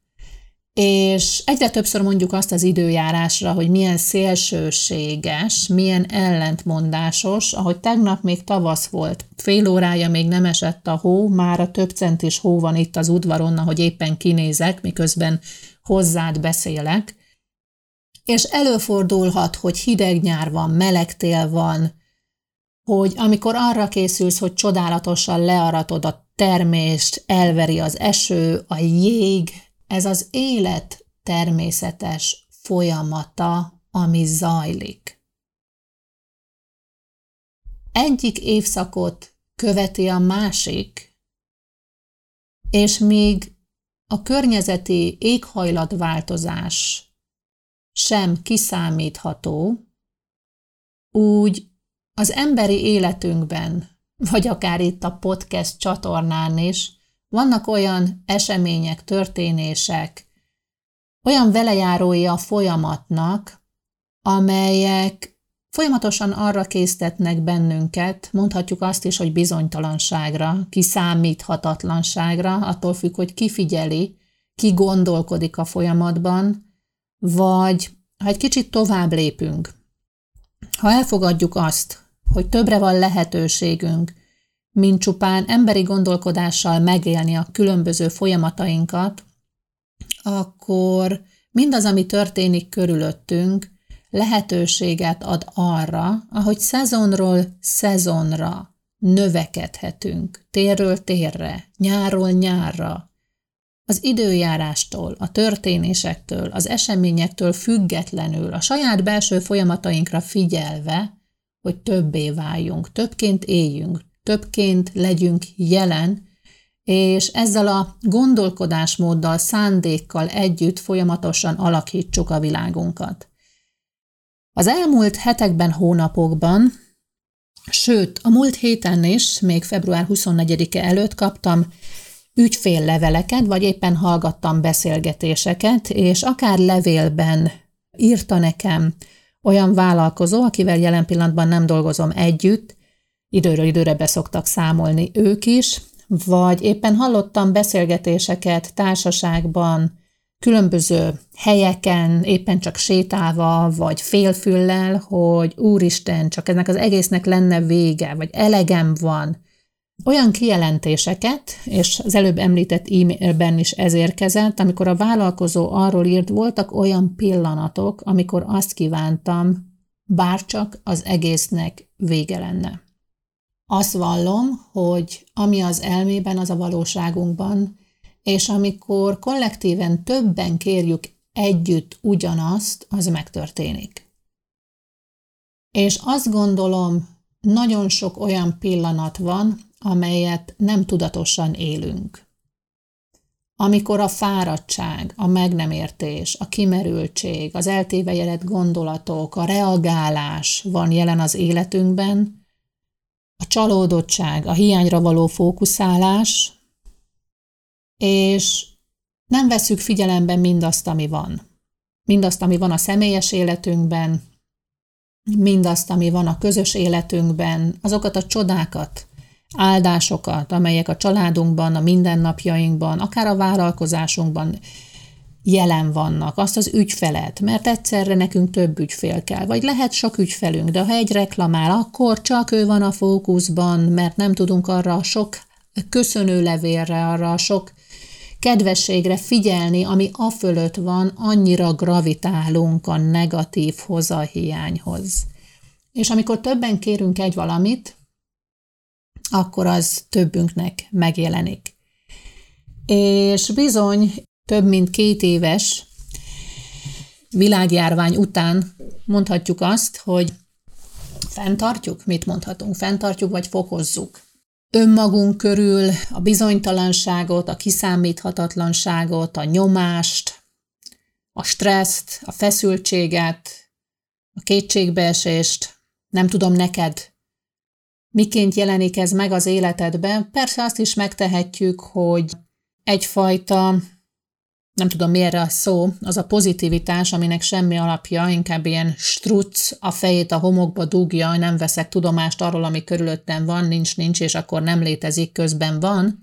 és 0.73 1.43
egyre 1.45 1.69
többször 1.69 2.01
mondjuk 2.01 2.33
azt 2.33 2.51
az 2.51 2.63
időjárásra, 2.63 3.51
hogy 3.51 3.69
milyen 3.69 3.97
szélsőséges, 3.97 5.67
milyen 5.67 6.05
ellentmondásos, 6.09 7.53
ahogy 7.53 7.79
tegnap 7.79 8.23
még 8.23 8.43
tavasz 8.43 8.87
volt, 8.87 9.25
fél 9.35 9.67
órája 9.67 10.09
még 10.09 10.27
nem 10.27 10.45
esett 10.45 10.87
a 10.87 10.95
hó, 11.01 11.27
már 11.27 11.59
a 11.59 11.71
több 11.71 11.89
centis 11.89 12.39
hó 12.39 12.59
van 12.59 12.75
itt 12.75 12.95
az 12.95 13.09
udvaron, 13.09 13.57
hogy 13.57 13.79
éppen 13.79 14.17
kinézek, 14.17 14.81
miközben 14.81 15.39
hozzád 15.83 16.39
beszélek, 16.39 17.15
és 18.23 18.43
előfordulhat, 18.43 19.55
hogy 19.55 19.77
hideg 19.77 20.21
nyár 20.21 20.51
van, 20.51 20.69
meleg 20.69 21.17
tél 21.17 21.49
van, 21.49 22.01
hogy 22.83 23.13
amikor 23.17 23.55
arra 23.55 23.87
készülsz, 23.87 24.39
hogy 24.39 24.53
csodálatosan 24.53 25.39
learatod 25.39 26.05
a 26.05 26.29
termést, 26.35 27.23
elveri 27.25 27.79
az 27.79 27.99
eső, 27.99 28.65
a 28.67 28.77
jég, 28.77 29.49
ez 29.87 30.05
az 30.05 30.27
élet 30.31 31.05
természetes 31.23 32.47
folyamata, 32.49 33.81
ami 33.91 34.25
zajlik. 34.25 35.21
Egyik 37.91 38.39
évszakot 38.39 39.33
követi 39.55 40.07
a 40.07 40.19
másik, 40.19 41.17
és 42.69 42.97
míg 42.97 43.52
a 44.07 44.21
környezeti 44.21 45.17
éghajlatváltozás 45.19 47.07
sem 47.91 48.41
kiszámítható, 48.41 49.87
úgy 51.11 51.67
az 52.13 52.31
emberi 52.31 52.83
életünkben, 52.83 53.89
vagy 54.31 54.47
akár 54.47 54.81
itt 54.81 55.03
a 55.03 55.17
podcast 55.17 55.79
csatornán 55.79 56.57
is, 56.57 57.01
Vannak 57.33 57.67
olyan 57.67 58.23
események, 58.25 59.03
történések, 59.03 60.27
olyan 61.23 61.51
velejárói 61.51 62.25
a 62.25 62.37
folyamatnak, 62.37 63.65
amelyek 64.21 65.32
folyamatosan 65.73 66.31
arra 66.31 66.63
késztetnek 66.63 67.41
bennünket, 67.41 68.29
mondhatjuk 68.31 68.81
azt 68.81 69.05
is, 69.05 69.17
hogy 69.17 69.31
bizonytalanságra, 69.31 70.67
kiszámíthatatlanságra, 70.69 72.55
attól 72.55 72.93
függ, 72.93 73.15
hogy 73.15 73.33
ki 73.33 73.49
figyeli, 73.49 74.17
ki 74.55 74.73
gondolkodik 74.73 75.57
a 75.57 75.65
folyamatban, 75.65 76.73
vagy 77.19 77.89
ha 78.17 78.29
egy 78.29 78.37
kicsit 78.37 78.71
tovább 78.71 79.13
lépünk, 79.13 79.73
ha 80.77 80.91
elfogadjuk 80.91 81.55
azt, 81.55 81.99
hogy 82.33 82.49
többre 82.49 82.77
van 82.77 82.99
lehetőségünk, 82.99 84.13
mint 84.71 85.01
csupán 85.01 85.45
emberi 85.45 85.81
gondolkodással 85.81 86.79
megélni 86.79 87.35
a 87.35 87.47
különböző 87.51 88.07
folyamatainkat, 88.07 89.23
akkor 90.23 91.21
mindaz, 91.51 91.85
ami 91.85 92.05
történik 92.05 92.69
körülöttünk, 92.69 93.72
lehetőséget 94.13 95.23
ad 95.23 95.45
arra, 95.53 96.23
ahogy 96.29 96.59
szezonról 96.59 97.57
szezonra 97.59 98.75
növekedhetünk, 98.97 100.47
térről 100.49 101.03
térre, 101.03 101.69
nyárról 101.77 102.31
nyárra, 102.31 103.11
az 103.85 104.03
időjárástól, 104.03 105.15
a 105.19 105.31
történésektől, 105.31 106.47
az 106.47 106.67
eseményektől 106.67 107.53
függetlenül, 107.53 108.53
a 108.53 108.61
saját 108.61 109.03
belső 109.03 109.39
folyamatainkra 109.39 110.21
figyelve, 110.21 111.17
hogy 111.61 111.77
többé 111.77 112.29
váljunk, 112.29 112.91
többként 112.91 113.43
éljünk, 113.43 114.01
többként 114.23 114.91
legyünk 114.93 115.43
jelen, 115.55 116.23
és 116.83 117.27
ezzel 117.27 117.67
a 117.67 117.97
gondolkodásmóddal, 118.01 119.37
szándékkal 119.37 120.27
együtt 120.27 120.79
folyamatosan 120.79 121.55
alakítsuk 121.55 122.29
a 122.29 122.39
világunkat. 122.39 123.32
Az 124.53 124.67
elmúlt 124.67 125.15
hetekben, 125.15 125.71
hónapokban, 125.71 126.71
sőt, 127.71 128.19
a 128.23 128.29
múlt 128.29 128.55
héten 128.55 129.03
is, 129.03 129.39
még 129.39 129.63
február 129.63 130.05
24-e 130.09 130.83
előtt 130.83 131.15
kaptam 131.15 131.65
ügyfélleveleket, 132.33 133.45
vagy 133.45 133.63
éppen 133.63 133.95
hallgattam 133.95 134.61
beszélgetéseket, 134.61 135.89
és 135.89 136.23
akár 136.23 136.57
levélben 136.57 137.51
írta 137.97 138.37
nekem 138.37 138.93
olyan 139.41 139.73
vállalkozó, 139.73 140.43
akivel 140.43 140.77
jelen 140.77 141.05
pillanatban 141.05 141.47
nem 141.47 141.65
dolgozom 141.65 142.11
együtt, 142.15 142.75
időről 143.29 143.65
időre 143.65 143.95
beszoktak 143.95 144.45
számolni 144.45 145.11
ők 145.13 145.45
is, 145.45 145.81
vagy 146.07 146.61
éppen 146.61 146.95
hallottam 146.95 147.53
beszélgetéseket 147.53 148.73
társaságban, 148.73 149.99
különböző 150.43 151.19
helyeken, 151.35 152.23
éppen 152.23 152.59
csak 152.59 152.75
sétálva, 152.75 153.71
vagy 153.75 154.01
félfüllel, 154.01 154.97
hogy 155.07 155.53
úristen, 155.57 156.29
csak 156.29 156.49
ennek 156.49 156.67
az 156.67 156.75
egésznek 156.75 157.25
lenne 157.25 157.61
vége, 157.61 158.13
vagy 158.15 158.29
elegem 158.31 158.93
van, 158.99 159.37
olyan 160.05 160.31
kijelentéseket, 160.31 161.51
és 161.63 162.01
az 162.05 162.15
előbb 162.15 162.37
említett 162.37 162.87
e-mailben 162.87 163.59
is 163.59 163.71
ez 163.71 163.93
érkezett, 163.93 164.59
amikor 164.59 164.87
a 164.87 164.95
vállalkozó 164.95 165.71
arról 165.71 166.05
írt, 166.05 166.29
voltak 166.29 166.71
olyan 166.71 167.15
pillanatok, 167.15 168.01
amikor 168.01 168.43
azt 168.47 168.73
kívántam, 168.73 169.55
bárcsak 170.03 170.79
az 170.83 171.05
egésznek 171.05 171.89
vége 171.95 172.39
lenne. 172.39 172.81
Azt 173.65 173.93
vallom, 173.93 174.45
hogy 174.71 175.25
ami 175.33 175.61
az 175.61 175.81
elmében, 175.81 176.37
az 176.37 176.49
a 176.49 176.55
valóságunkban, 176.55 177.81
és 178.23 178.49
amikor 178.49 179.19
kollektíven 179.19 180.03
többen 180.03 180.57
kérjük 180.57 181.03
együtt 181.33 181.97
ugyanazt, 182.01 182.87
az 182.89 183.05
megtörténik. 183.05 184.11
És 185.71 185.99
azt 186.03 186.31
gondolom, 186.31 187.09
nagyon 187.41 187.89
sok 187.89 188.19
olyan 188.19 188.57
pillanat 188.59 189.17
van, 189.17 189.59
amelyet 189.79 190.53
nem 190.57 190.85
tudatosan 190.85 191.53
élünk. 191.53 192.25
Amikor 193.55 193.99
a 193.99 194.07
fáradtság, 194.07 195.13
a 195.15 195.27
meg 195.27 195.53
nem 195.53 195.71
értés, 195.71 196.35
a 196.39 196.47
kimerültség, 196.47 197.55
az 197.55 197.67
eltévejedett 197.67 198.43
gondolatok, 198.43 199.35
a 199.35 199.45
reagálás 199.45 200.61
van 200.61 200.91
jelen 200.91 201.19
az 201.19 201.35
életünkben, 201.35 202.45
a 203.37 203.47
csalódottság, 203.47 204.45
a 204.45 204.53
hiányra 204.53 205.01
való 205.01 205.27
fókuszálás, 205.27 206.62
és 207.97 208.65
nem 209.25 209.47
veszük 209.47 209.79
figyelembe 209.79 210.35
mindazt, 210.35 210.87
ami 210.87 211.07
van. 211.07 211.41
Mindazt, 212.03 212.41
ami 212.41 212.57
van 212.57 212.71
a 212.71 212.77
személyes 212.77 213.31
életünkben, 213.31 214.23
mindazt, 215.37 215.89
ami 215.89 216.09
van 216.09 216.27
a 216.27 216.37
közös 216.37 216.73
életünkben, 216.73 217.75
azokat 217.81 218.15
a 218.15 218.23
csodákat, 218.23 219.07
áldásokat, 219.57 220.51
amelyek 220.51 220.87
a 220.87 220.97
családunkban, 220.97 221.75
a 221.75 221.81
mindennapjainkban, 221.81 222.99
akár 222.99 223.27
a 223.27 223.35
vállalkozásunkban 223.35 224.59
jelen 225.43 225.91
vannak, 225.91 226.37
azt 226.37 226.57
az 226.57 226.73
ügyfelet, 226.73 227.39
mert 227.39 227.67
egyszerre 227.67 228.15
nekünk 228.15 228.49
több 228.49 228.79
ügyfél 228.79 229.23
kell, 229.23 229.45
vagy 229.45 229.63
lehet 229.63 229.91
sok 229.91 230.17
ügyfelünk, 230.17 230.69
de 230.69 230.83
ha 230.83 230.93
egy 230.93 231.11
reklamál, 231.11 231.71
akkor 231.71 232.21
csak 232.21 232.51
ő 232.51 232.65
van 232.65 232.81
a 232.81 232.91
fókuszban, 232.91 233.79
mert 233.79 234.15
nem 234.15 234.33
tudunk 234.33 234.67
arra 234.67 234.93
a 234.93 235.03
sok 235.03 235.37
köszönő 235.89 236.41
levélre, 236.41 237.07
arra 237.07 237.31
a 237.31 237.37
sok 237.37 237.71
kedvességre 238.43 239.17
figyelni, 239.17 239.83
ami 239.83 240.09
a 240.13 240.29
fölött 240.29 240.75
van, 240.75 241.07
annyira 241.15 241.73
gravitálunk 241.73 242.87
a 242.87 242.97
negatív 242.97 243.75
hozahiányhoz. 243.77 245.23
És 245.91 246.09
amikor 246.09 246.39
többen 246.39 246.79
kérünk 246.79 247.19
egy 247.19 247.33
valamit, 247.33 247.95
akkor 249.29 249.65
az 249.65 250.05
többünknek 250.09 250.87
megjelenik. 250.89 251.75
És 252.85 253.51
bizony 253.51 254.13
több 254.45 254.65
mint 254.65 254.89
két 254.89 255.21
éves 255.21 255.85
világjárvány 257.29 258.15
után 258.15 258.75
mondhatjuk 259.05 259.61
azt, 259.61 259.97
hogy 259.97 260.33
fenntartjuk, 261.29 262.05
mit 262.05 262.25
mondhatunk, 262.25 262.75
fenntartjuk 262.75 263.31
vagy 263.31 263.47
fokozzuk. 263.47 264.21
Önmagunk 264.75 265.37
körül 265.37 265.89
a 266.11 266.19
bizonytalanságot, 266.19 267.49
a 267.49 267.55
kiszámíthatatlanságot, 267.55 269.37
a 269.37 269.43
nyomást, 269.43 270.45
a 271.33 271.43
stresszt, 271.43 272.21
a 272.25 272.31
feszültséget, 272.31 273.49
a 274.33 274.41
kétségbeesést, 274.43 275.81
nem 276.09 276.27
tudom 276.27 276.53
neked, 276.53 277.13
miként 278.09 278.53
jelenik 278.53 278.97
ez 278.97 279.11
meg 279.11 279.31
az 279.31 279.45
életedben. 279.45 280.31
Persze 280.31 280.63
azt 280.63 280.79
is 280.79 280.93
megtehetjük, 280.93 281.79
hogy 281.79 282.31
egyfajta, 282.83 283.75
nem 284.73 284.87
tudom 284.87 285.09
miért 285.09 285.33
a 285.33 285.49
szó, 285.49 285.89
az 285.99 286.17
a 286.17 286.25
pozitivitás, 286.25 287.13
aminek 287.13 287.41
semmi 287.41 287.77
alapja, 287.77 288.27
inkább 288.27 288.65
ilyen 288.65 288.93
struc, 288.97 289.71
a 289.79 289.91
fejét 289.91 290.31
a 290.31 290.37
homokba 290.37 290.85
dugja, 290.85 291.37
nem 291.37 291.57
veszek 291.57 291.89
tudomást 291.89 292.41
arról, 292.41 292.63
ami 292.63 292.83
körülöttem 292.83 293.45
van, 293.45 293.65
nincs, 293.65 293.97
nincs, 293.97 294.21
és 294.21 294.35
akkor 294.35 294.61
nem 294.61 294.81
létezik, 294.81 295.31
közben 295.31 295.79
van. 295.79 296.19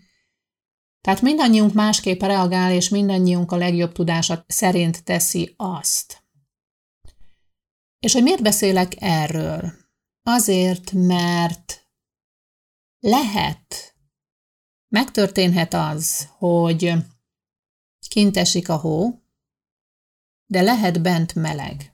Tehát 1.00 1.22
mindannyiunk 1.22 1.72
másképp 1.72 2.20
reagál, 2.20 2.72
és 2.72 2.88
mindannyiunk 2.88 3.52
a 3.52 3.56
legjobb 3.56 3.92
tudása 3.92 4.44
szerint 4.46 5.04
teszi 5.04 5.54
azt. 5.56 6.24
És 7.98 8.12
hogy 8.12 8.22
miért 8.22 8.42
beszélek 8.42 8.92
erről? 8.98 9.72
Azért, 10.22 10.92
mert 10.92 11.88
lehet, 13.00 13.94
megtörténhet 14.88 15.74
az, 15.74 16.28
hogy 16.38 16.94
kint 18.10 18.36
esik 18.36 18.68
a 18.68 18.76
hó, 18.76 19.22
de 20.46 20.60
lehet 20.60 21.02
bent 21.02 21.34
meleg. 21.34 21.92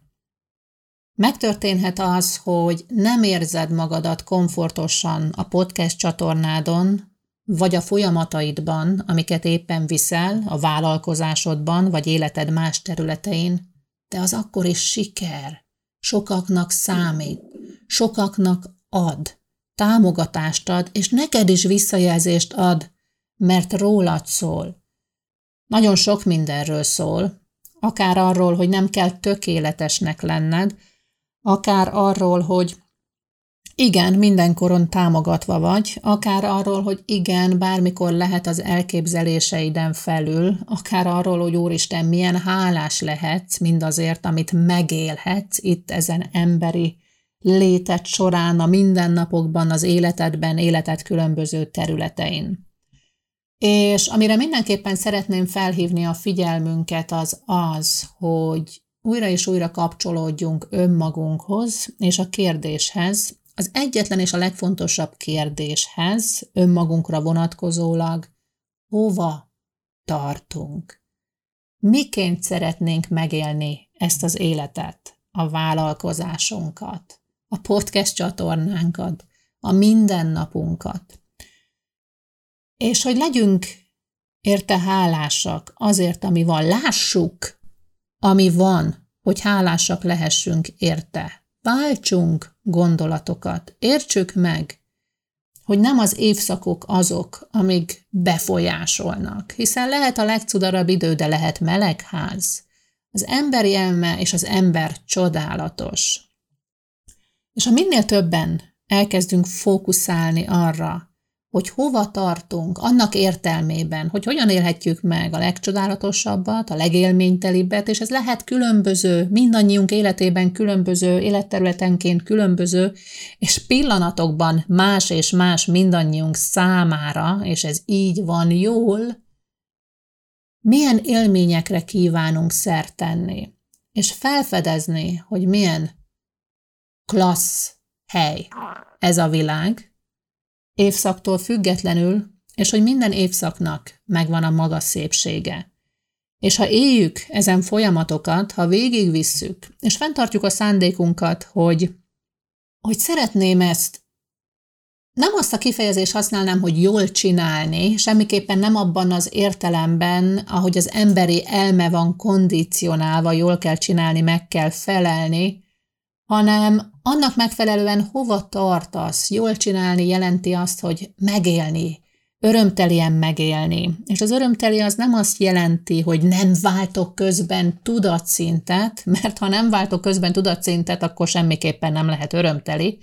Megtörténhet 1.14 1.98
az, 1.98 2.36
hogy 2.36 2.84
nem 2.88 3.22
érzed 3.22 3.70
magadat 3.70 4.22
komfortosan 4.22 5.30
a 5.30 5.42
podcast 5.42 5.98
csatornádon, 5.98 7.00
vagy 7.44 7.74
a 7.74 7.80
folyamataidban, 7.80 8.98
amiket 8.98 9.44
éppen 9.44 9.86
viszel, 9.86 10.42
a 10.46 10.58
vállalkozásodban, 10.58 11.90
vagy 11.90 12.06
életed 12.06 12.50
más 12.50 12.82
területein, 12.82 13.74
de 14.08 14.18
az 14.18 14.32
akkor 14.32 14.64
is 14.64 14.90
siker. 14.90 15.64
Sokaknak 15.98 16.70
számít, 16.70 17.40
sokaknak 17.86 18.70
ad 18.88 19.38
támogatást 19.74 20.68
ad, 20.68 20.90
és 20.92 21.08
neked 21.08 21.48
is 21.48 21.64
visszajelzést 21.64 22.52
ad, 22.52 22.90
mert 23.36 23.72
rólad 23.72 24.26
szól. 24.26 24.84
Nagyon 25.66 25.94
sok 25.94 26.24
mindenről 26.24 26.82
szól, 26.82 27.40
akár 27.80 28.18
arról, 28.18 28.54
hogy 28.54 28.68
nem 28.68 28.88
kell 28.88 29.10
tökéletesnek 29.10 30.22
lenned, 30.22 30.74
akár 31.42 31.94
arról, 31.94 32.40
hogy 32.40 32.76
igen, 33.78 34.14
mindenkoron 34.14 34.88
támogatva 34.88 35.58
vagy, 35.58 35.98
akár 36.02 36.44
arról, 36.44 36.82
hogy 36.82 37.02
igen, 37.04 37.58
bármikor 37.58 38.12
lehet 38.12 38.46
az 38.46 38.62
elképzeléseiden 38.62 39.92
felül, 39.92 40.56
akár 40.64 41.06
arról, 41.06 41.40
hogy 41.40 41.56
Úristen, 41.56 42.04
milyen 42.04 42.36
hálás 42.36 43.00
lehetsz 43.00 43.58
mindazért, 43.58 44.26
amit 44.26 44.52
megélhetsz 44.52 45.58
itt 45.58 45.90
ezen 45.90 46.28
emberi 46.32 46.96
létet 47.38 48.06
során, 48.06 48.60
a 48.60 48.66
mindennapokban, 48.66 49.70
az 49.70 49.82
életedben, 49.82 50.58
életed 50.58 51.02
különböző 51.02 51.64
területein. 51.64 52.65
És 53.58 54.06
amire 54.06 54.36
mindenképpen 54.36 54.96
szeretném 54.96 55.46
felhívni 55.46 56.04
a 56.04 56.14
figyelmünket, 56.14 57.12
az 57.12 57.42
az, 57.44 58.08
hogy 58.18 58.82
újra 59.00 59.26
és 59.28 59.46
újra 59.46 59.70
kapcsolódjunk 59.70 60.66
önmagunkhoz 60.70 61.94
és 61.98 62.18
a 62.18 62.28
kérdéshez, 62.28 63.38
az 63.54 63.70
egyetlen 63.72 64.20
és 64.20 64.32
a 64.32 64.36
legfontosabb 64.36 65.16
kérdéshez 65.16 66.50
önmagunkra 66.52 67.22
vonatkozólag, 67.22 68.28
hova 68.88 69.52
tartunk? 70.04 71.02
Miként 71.78 72.42
szeretnénk 72.42 73.08
megélni 73.08 73.88
ezt 73.92 74.22
az 74.22 74.38
életet, 74.38 75.18
a 75.30 75.48
vállalkozásunkat, 75.48 77.20
a 77.48 77.58
podcast 77.58 78.14
csatornánkat, 78.14 79.24
a 79.60 79.72
mindennapunkat? 79.72 81.20
És 82.76 83.02
hogy 83.02 83.16
legyünk 83.16 83.66
érte 84.40 84.78
hálásak 84.78 85.72
azért, 85.76 86.24
ami 86.24 86.42
van, 86.42 86.66
lássuk, 86.66 87.58
ami 88.18 88.50
van, 88.50 89.08
hogy 89.22 89.40
hálásak 89.40 90.02
lehessünk 90.02 90.68
érte. 90.68 91.44
Váltsunk 91.60 92.56
gondolatokat, 92.62 93.76
értsük 93.78 94.32
meg, 94.34 94.80
hogy 95.64 95.78
nem 95.78 95.98
az 95.98 96.18
évszakok 96.18 96.84
azok, 96.88 97.48
amik 97.50 98.06
befolyásolnak, 98.10 99.52
hiszen 99.52 99.88
lehet 99.88 100.18
a 100.18 100.24
legcudarabb 100.24 100.88
idő, 100.88 101.14
de 101.14 101.26
lehet 101.26 101.60
melegház. 101.60 102.64
Az 103.10 103.24
emberi 103.26 103.74
elme 103.74 104.20
és 104.20 104.32
az 104.32 104.44
ember 104.44 105.04
csodálatos. 105.04 106.20
És 107.52 107.64
ha 107.64 107.70
minél 107.70 108.04
többen 108.04 108.62
elkezdünk 108.86 109.46
fókuszálni 109.46 110.44
arra, 110.46 111.15
hogy 111.50 111.68
hova 111.68 112.10
tartunk, 112.10 112.78
annak 112.78 113.14
értelmében, 113.14 114.08
hogy 114.08 114.24
hogyan 114.24 114.48
élhetjük 114.48 115.00
meg 115.00 115.34
a 115.34 115.38
legcsodálatosabbat, 115.38 116.70
a 116.70 116.74
legélménytelibbet, 116.74 117.88
és 117.88 118.00
ez 118.00 118.10
lehet 118.10 118.44
különböző, 118.44 119.26
mindannyiunk 119.30 119.90
életében 119.90 120.52
különböző, 120.52 121.18
életterületenként 121.18 122.22
különböző, 122.22 122.92
és 123.38 123.66
pillanatokban 123.66 124.64
más 124.68 125.10
és 125.10 125.30
más 125.30 125.66
mindannyiunk 125.66 126.36
számára, 126.36 127.38
és 127.42 127.64
ez 127.64 127.80
így 127.84 128.24
van 128.24 128.50
jól, 128.50 129.24
milyen 130.60 131.00
élményekre 131.04 131.84
kívánunk 131.84 132.50
szert 132.50 132.96
tenni, 132.96 133.54
és 133.92 134.12
felfedezni, 134.12 135.16
hogy 135.16 135.46
milyen 135.46 135.90
klassz 137.12 137.76
hely 138.06 138.48
ez 138.98 139.18
a 139.18 139.28
világ, 139.28 139.95
évszaktól 140.76 141.38
függetlenül, 141.38 142.26
és 142.54 142.70
hogy 142.70 142.82
minden 142.82 143.12
évszaknak 143.12 144.02
megvan 144.04 144.42
a 144.42 144.50
maga 144.50 144.80
szépsége. 144.80 145.74
És 146.38 146.56
ha 146.56 146.68
éljük 146.68 147.24
ezen 147.28 147.62
folyamatokat, 147.62 148.52
ha 148.52 148.66
végigvisszük, 148.66 149.66
és 149.80 149.96
fenntartjuk 149.96 150.42
a 150.42 150.50
szándékunkat, 150.50 151.42
hogy, 151.42 151.94
hogy 152.80 152.98
szeretném 152.98 153.60
ezt 153.60 154.04
nem 155.12 155.34
azt 155.34 155.52
a 155.52 155.58
kifejezést 155.58 156.12
használnám, 156.12 156.60
hogy 156.60 156.82
jól 156.82 157.08
csinálni, 157.10 157.96
semmiképpen 157.96 158.58
nem 158.58 158.76
abban 158.76 159.12
az 159.12 159.28
értelemben, 159.32 160.38
ahogy 160.38 160.76
az 160.76 160.90
emberi 160.90 161.42
elme 161.46 161.90
van 161.90 162.16
kondicionálva, 162.16 163.32
jól 163.32 163.58
kell 163.58 163.76
csinálni, 163.76 164.20
meg 164.20 164.48
kell 164.48 164.70
felelni, 164.70 165.64
hanem 166.26 166.92
annak 167.02 167.36
megfelelően 167.36 168.08
hova 168.12 168.48
tartasz. 168.48 169.30
Jól 169.30 169.56
csinálni 169.56 170.06
jelenti 170.06 170.52
azt, 170.52 170.80
hogy 170.80 171.10
megélni, 171.16 172.00
örömtelien 172.40 173.12
megélni. 173.12 173.96
És 174.06 174.20
az 174.20 174.30
örömteli 174.30 174.80
az 174.80 174.94
nem 174.94 175.14
azt 175.14 175.38
jelenti, 175.40 176.00
hogy 176.00 176.22
nem 176.22 176.52
váltok 176.62 177.14
közben 177.14 177.80
tudatszintet, 177.82 179.02
mert 179.04 179.38
ha 179.38 179.48
nem 179.48 179.70
váltok 179.70 180.00
közben 180.00 180.32
tudatszintet, 180.32 181.02
akkor 181.02 181.28
semmiképpen 181.28 181.92
nem 181.92 182.06
lehet 182.06 182.32
örömteli. 182.32 182.98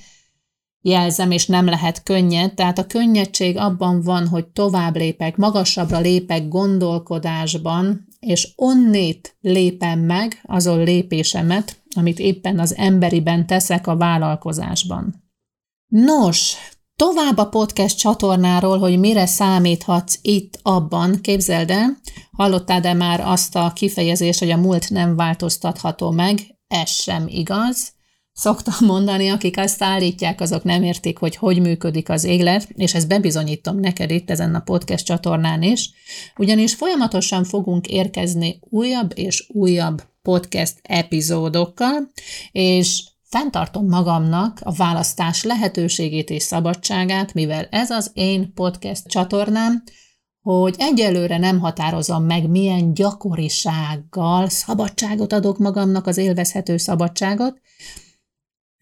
Jelzem, 0.82 1.32
és 1.32 1.46
nem 1.46 1.66
lehet 1.66 2.04
könnyed, 2.04 2.54
tehát 2.54 2.78
a 2.78 2.86
könnyedség 2.86 3.58
abban 3.58 4.02
van, 4.02 4.28
hogy 4.28 4.48
tovább 4.48 4.96
lépek, 4.96 5.38
magasabbra 5.38 6.00
lépek 6.00 6.48
gondolkodásban, 6.48 8.08
és 8.20 8.52
onnét 8.56 9.36
lépem 9.42 10.00
meg 10.00 10.42
azon 10.44 10.84
lépésemet, 10.84 11.83
amit 11.96 12.20
éppen 12.20 12.60
az 12.60 12.76
emberiben 12.76 13.48
teszek 13.48 13.88
a 13.88 13.98
vállalkozásban. 13.98 15.24
Nos, 15.88 16.56
tovább 16.96 17.38
a 17.38 17.50
podcast 17.50 17.98
csatornáról, 17.98 18.78
hogy 18.78 19.00
mire 19.00 19.26
számíthatsz 19.26 20.20
itt, 20.22 20.60
abban, 20.62 21.22
képzeld 21.22 21.70
el, 21.70 21.98
hallottál-e 22.32 22.94
már 22.94 23.20
azt 23.20 23.56
a 23.56 23.72
kifejezést, 23.76 24.40
hogy 24.40 24.52
a 24.52 24.58
múlt 24.58 24.90
nem 24.90 25.16
változtatható 25.16 26.12
meg, 26.12 26.40
ez 26.68 26.90
sem 26.90 27.28
igaz. 27.28 27.94
Szoktam 28.34 28.74
mondani, 28.80 29.30
akik 29.30 29.58
ezt 29.58 29.84
állítják, 29.84 30.42
azok 30.42 30.64
nem 30.64 30.84
értik, 30.84 31.18
hogy 31.18 31.36
hogy 31.36 31.62
működik 31.62 32.10
az 32.10 32.24
élet, 32.24 32.70
és 32.76 32.94
ezt 32.94 33.08
bebizonyítom 33.08 33.80
neked 33.80 34.12
itt 34.12 34.30
ezen 34.30 34.56
a 34.56 34.60
podcast 34.60 35.06
csatornán 35.06 35.62
is, 35.62 35.90
ugyanis 36.38 36.76
folyamatosan 36.76 37.44
fogunk 37.44 37.88
érkezni 37.88 38.60
újabb 38.70 39.12
és 39.16 39.50
újabb 39.54 40.04
podcast 40.24 40.80
epizódokkal, 40.82 42.12
és 42.52 43.04
fenntartom 43.24 43.88
magamnak 43.88 44.60
a 44.64 44.72
választás 44.72 45.44
lehetőségét 45.44 46.30
és 46.30 46.44
szabadságát, 46.44 47.34
mivel 47.34 47.68
ez 47.72 47.90
az 47.90 48.12
én 48.14 48.54
podcast 48.54 49.08
csatornám, 49.08 49.84
hogy 50.42 50.76
egyelőre 50.78 51.38
nem 51.38 51.60
határozom 51.60 52.24
meg, 52.24 52.50
milyen 52.50 52.94
gyakorisággal 52.94 54.50
szabadságot 54.50 55.34
adok 55.34 55.58
magamnak, 55.58 56.08
az 56.08 56.18
élvezhető 56.18 56.78
szabadságot, 56.78 57.62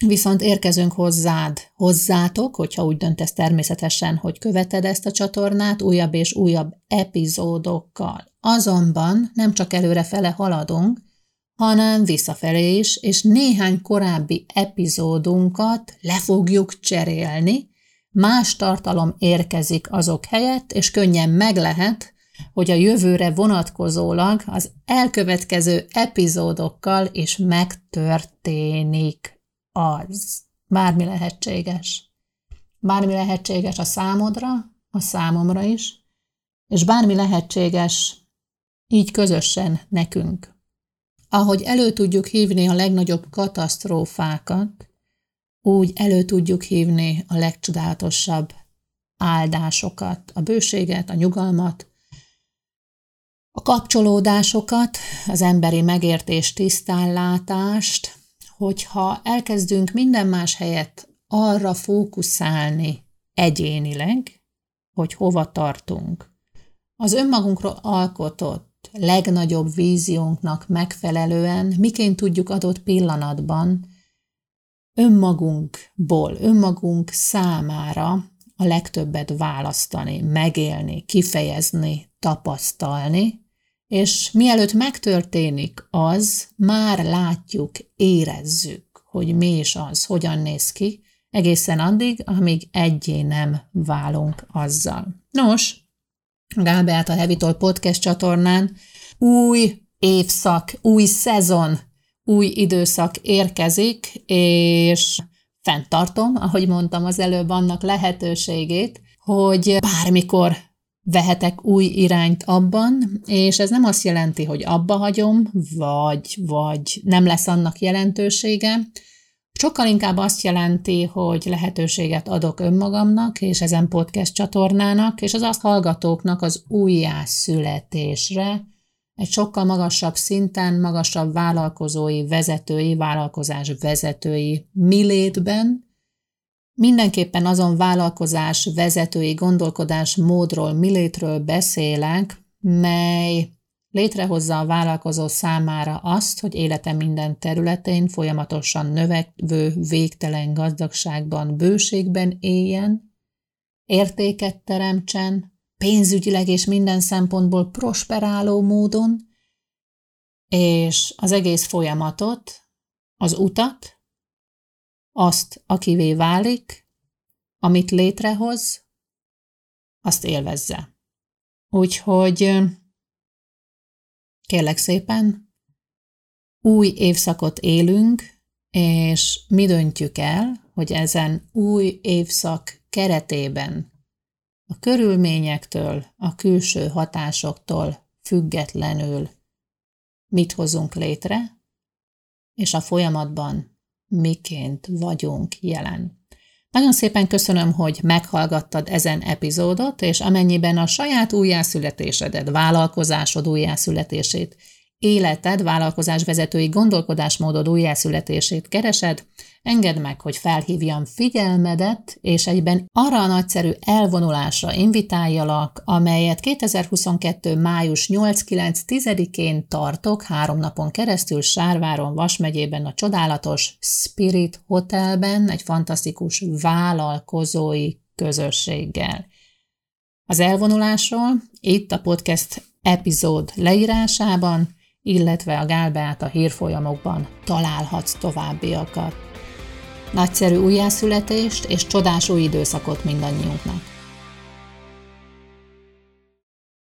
Viszont 0.07 0.41
érkezünk 0.41 0.91
hozzád, 0.91 1.59
hozzátok, 1.73 2.55
hogyha 2.55 2.85
úgy 2.85 2.97
döntesz 2.97 3.33
természetesen, 3.33 4.15
hogy 4.15 4.39
követed 4.39 4.85
ezt 4.85 5.05
a 5.05 5.11
csatornát 5.11 5.81
újabb 5.81 6.13
és 6.13 6.33
újabb 6.33 6.73
epizódokkal. 6.87 8.25
Azonban 8.39 9.31
nem 9.33 9.53
csak 9.53 9.73
előrefele 9.73 10.29
haladunk, 10.29 10.99
hanem 11.61 12.03
visszafelé 12.03 12.77
is, 12.77 12.97
és 12.97 13.21
néhány 13.21 13.81
korábbi 13.81 14.45
epizódunkat 14.53 15.97
le 16.01 16.19
fogjuk 16.19 16.79
cserélni, 16.79 17.69
más 18.09 18.55
tartalom 18.55 19.15
érkezik 19.17 19.91
azok 19.91 20.25
helyett, 20.25 20.71
és 20.71 20.91
könnyen 20.91 21.29
meg 21.29 21.55
lehet, 21.55 22.13
hogy 22.53 22.71
a 22.71 22.73
jövőre 22.73 23.31
vonatkozólag 23.31 24.43
az 24.45 24.71
elkövetkező 24.85 25.85
epizódokkal 25.89 27.09
is 27.11 27.37
megtörténik 27.37 29.41
az. 29.71 30.41
Bármi 30.65 31.05
lehetséges. 31.05 32.11
Bármi 32.79 33.13
lehetséges 33.13 33.79
a 33.79 33.83
számodra, 33.83 34.47
a 34.89 34.99
számomra 34.99 35.61
is, 35.61 36.05
és 36.67 36.83
bármi 36.83 37.15
lehetséges 37.15 38.15
így 38.87 39.11
közösen 39.11 39.79
nekünk. 39.89 40.59
Ahogy 41.33 41.61
elő 41.61 41.91
tudjuk 41.91 42.25
hívni 42.25 42.67
a 42.67 42.73
legnagyobb 42.73 43.29
katasztrófákat, 43.29 44.89
úgy 45.61 45.91
elő 45.95 46.23
tudjuk 46.23 46.63
hívni 46.63 47.25
a 47.27 47.37
legcsodálatosabb 47.37 48.53
áldásokat, 49.17 50.31
a 50.33 50.41
bőséget, 50.41 51.09
a 51.09 51.13
nyugalmat, 51.13 51.87
a 53.51 53.61
kapcsolódásokat, 53.61 54.97
az 55.27 55.41
emberi 55.41 55.81
megértés, 55.81 56.53
tisztánlátást, 56.53 58.15
hogyha 58.57 59.21
elkezdünk 59.23 59.91
minden 59.91 60.27
más 60.27 60.55
helyett 60.55 61.09
arra 61.27 61.73
fókuszálni 61.73 63.03
egyénileg, 63.33 64.41
hogy 64.93 65.13
hova 65.13 65.51
tartunk, 65.51 66.31
az 66.95 67.13
önmagunkról 67.13 67.79
alkotott 67.81 68.70
legnagyobb 68.91 69.73
víziónknak 69.73 70.67
megfelelően 70.67 71.75
miként 71.77 72.15
tudjuk 72.15 72.49
adott 72.49 72.79
pillanatban 72.79 73.85
önmagunkból, 74.93 76.35
önmagunk 76.39 77.09
számára 77.09 78.11
a 78.55 78.65
legtöbbet 78.65 79.33
választani, 79.37 80.21
megélni, 80.21 81.01
kifejezni, 81.01 82.11
tapasztalni, 82.19 83.39
és 83.87 84.31
mielőtt 84.31 84.73
megtörténik 84.73 85.87
az, 85.89 86.47
már 86.55 87.05
látjuk, 87.05 87.71
érezzük, 87.95 89.03
hogy 89.03 89.35
mi 89.35 89.57
is 89.57 89.75
az, 89.75 90.05
hogyan 90.05 90.39
néz 90.39 90.71
ki, 90.71 91.03
egészen 91.29 91.79
addig, 91.79 92.23
amíg 92.25 92.67
egyé 92.71 93.21
nem 93.21 93.61
válunk 93.71 94.45
azzal. 94.51 95.07
Nos, 95.31 95.90
Gábelt 96.55 97.09
a 97.09 97.13
Hevitol 97.13 97.53
podcast 97.53 98.01
csatornán. 98.01 98.75
Új 99.17 99.81
évszak, 99.99 100.73
új 100.81 101.05
szezon, 101.05 101.79
új 102.23 102.45
időszak 102.45 103.17
érkezik, 103.17 104.23
és 104.25 105.19
fenntartom, 105.61 106.35
ahogy 106.35 106.67
mondtam 106.67 107.05
az 107.05 107.19
előbb, 107.19 107.49
annak 107.49 107.81
lehetőségét, 107.81 109.01
hogy 109.19 109.77
bármikor 109.79 110.55
vehetek 111.03 111.65
új 111.65 111.85
irányt 111.85 112.43
abban, 112.43 113.21
és 113.25 113.59
ez 113.59 113.69
nem 113.69 113.83
azt 113.83 114.03
jelenti, 114.03 114.43
hogy 114.43 114.63
abba 114.65 114.97
hagyom, 114.97 115.51
vagy, 115.75 116.37
vagy 116.45 117.01
nem 117.03 117.25
lesz 117.25 117.47
annak 117.47 117.79
jelentősége, 117.79 118.75
Sokkal 119.61 119.87
inkább 119.87 120.17
azt 120.17 120.41
jelenti, 120.41 121.03
hogy 121.03 121.45
lehetőséget 121.45 122.27
adok 122.27 122.59
önmagamnak 122.59 123.41
és 123.41 123.61
ezen 123.61 123.87
podcast 123.87 124.33
csatornának, 124.33 125.21
és 125.21 125.33
az 125.33 125.41
azt 125.41 125.61
hallgatóknak 125.61 126.41
az 126.41 126.63
újjászületésre, 126.67 128.67
egy 129.15 129.29
sokkal 129.29 129.63
magasabb 129.63 130.15
szinten, 130.15 130.79
magasabb 130.79 131.33
vállalkozói, 131.33 132.27
vezetői, 132.27 132.95
vállalkozás 132.95 133.73
vezetői 133.79 134.69
milétben, 134.71 135.85
mindenképpen 136.73 137.45
azon 137.45 137.77
vállalkozás 137.77 138.69
vezetői 138.75 139.33
gondolkodás 139.33 140.15
módról, 140.15 140.73
milétről 140.73 141.39
beszélek, 141.39 142.43
mely 142.59 143.49
létrehozza 143.91 144.59
a 144.59 144.65
vállalkozó 144.65 145.27
számára 145.27 145.97
azt, 145.97 146.39
hogy 146.39 146.55
élete 146.55 146.93
minden 146.93 147.39
területén 147.39 148.07
folyamatosan 148.07 148.85
növekvő, 148.85 149.73
végtelen 149.89 150.53
gazdagságban, 150.53 151.57
bőségben 151.57 152.37
éljen, 152.39 153.15
értéket 153.85 154.63
teremtsen, 154.63 155.59
pénzügyileg 155.77 156.47
és 156.47 156.65
minden 156.65 156.99
szempontból 156.99 157.69
prosperáló 157.69 158.61
módon, 158.61 159.29
és 160.47 161.13
az 161.17 161.31
egész 161.31 161.65
folyamatot, 161.65 162.51
az 163.17 163.39
utat, 163.39 163.99
azt, 165.11 165.63
akivé 165.65 166.13
válik, 166.13 166.87
amit 167.59 167.91
létrehoz, 167.91 168.85
azt 170.01 170.25
élvezze. 170.25 170.95
Úgyhogy 171.69 172.61
kérlek 174.41 174.77
szépen, 174.77 175.53
új 176.61 176.87
évszakot 176.87 177.59
élünk, 177.59 178.23
és 178.69 179.39
mi 179.47 179.65
döntjük 179.65 180.17
el, 180.17 180.69
hogy 180.73 180.91
ezen 180.91 181.49
új 181.51 181.99
évszak 182.01 182.81
keretében 182.89 183.91
a 184.65 184.79
körülményektől, 184.79 186.05
a 186.17 186.35
külső 186.35 186.87
hatásoktól 186.87 188.09
függetlenül 188.21 189.29
mit 190.27 190.51
hozunk 190.51 190.95
létre, 190.95 191.61
és 192.53 192.73
a 192.73 192.81
folyamatban 192.81 193.79
miként 194.07 194.87
vagyunk 194.87 195.61
jelen. 195.61 196.20
Nagyon 196.71 196.91
szépen 196.91 197.27
köszönöm, 197.27 197.73
hogy 197.73 197.99
meghallgattad 198.03 198.87
ezen 198.89 199.21
epizódot, 199.21 200.01
és 200.01 200.19
amennyiben 200.19 200.77
a 200.77 200.87
saját 200.87 201.33
újjászületésedet, 201.33 202.49
vállalkozásod 202.49 203.47
újjászületését, 203.47 204.55
életed, 205.01 205.63
vállalkozásvezetői 205.63 206.67
gondolkodásmódod 206.67 207.69
újjászületését 207.69 208.67
keresed, 208.67 209.23
engedd 209.61 209.99
meg, 209.99 210.21
hogy 210.21 210.37
felhívjam 210.37 211.05
figyelmedet, 211.05 212.17
és 212.21 212.47
egyben 212.47 212.85
arra 212.93 213.21
a 213.21 213.27
nagyszerű 213.27 213.71
elvonulásra 213.79 214.73
invitáljalak, 214.73 215.81
amelyet 215.85 216.39
2022. 216.39 217.55
május 217.55 218.09
8-9-10-én 218.13 219.67
tartok 219.67 220.23
három 220.23 220.57
napon 220.57 220.91
keresztül 220.91 221.41
Sárváron, 221.41 222.13
Vas 222.15 222.37
megyében 222.37 222.85
a 222.85 222.93
csodálatos 222.93 223.77
Spirit 223.79 224.61
Hotelben, 224.67 225.49
egy 225.49 225.61
fantasztikus 225.61 226.45
vállalkozói 226.61 227.93
közösséggel. 228.15 229.25
Az 230.25 230.39
elvonulásról 230.39 231.31
itt 231.59 231.91
a 231.91 231.99
podcast 231.99 232.63
epizód 232.81 233.51
leírásában, 233.55 234.79
illetve 235.01 235.59
a 235.59 235.65
Gálbeát 235.65 236.21
a 236.21 236.27
hírfolyamokban 236.27 237.27
találhatsz 237.43 238.13
továbbiakat. 238.13 239.15
Nagyszerű 240.11 240.55
újjászületést 240.55 241.65
és 241.65 241.87
csodás 241.87 242.29
új 242.29 242.41
időszakot 242.41 243.03
mindannyiunknak! 243.03 243.90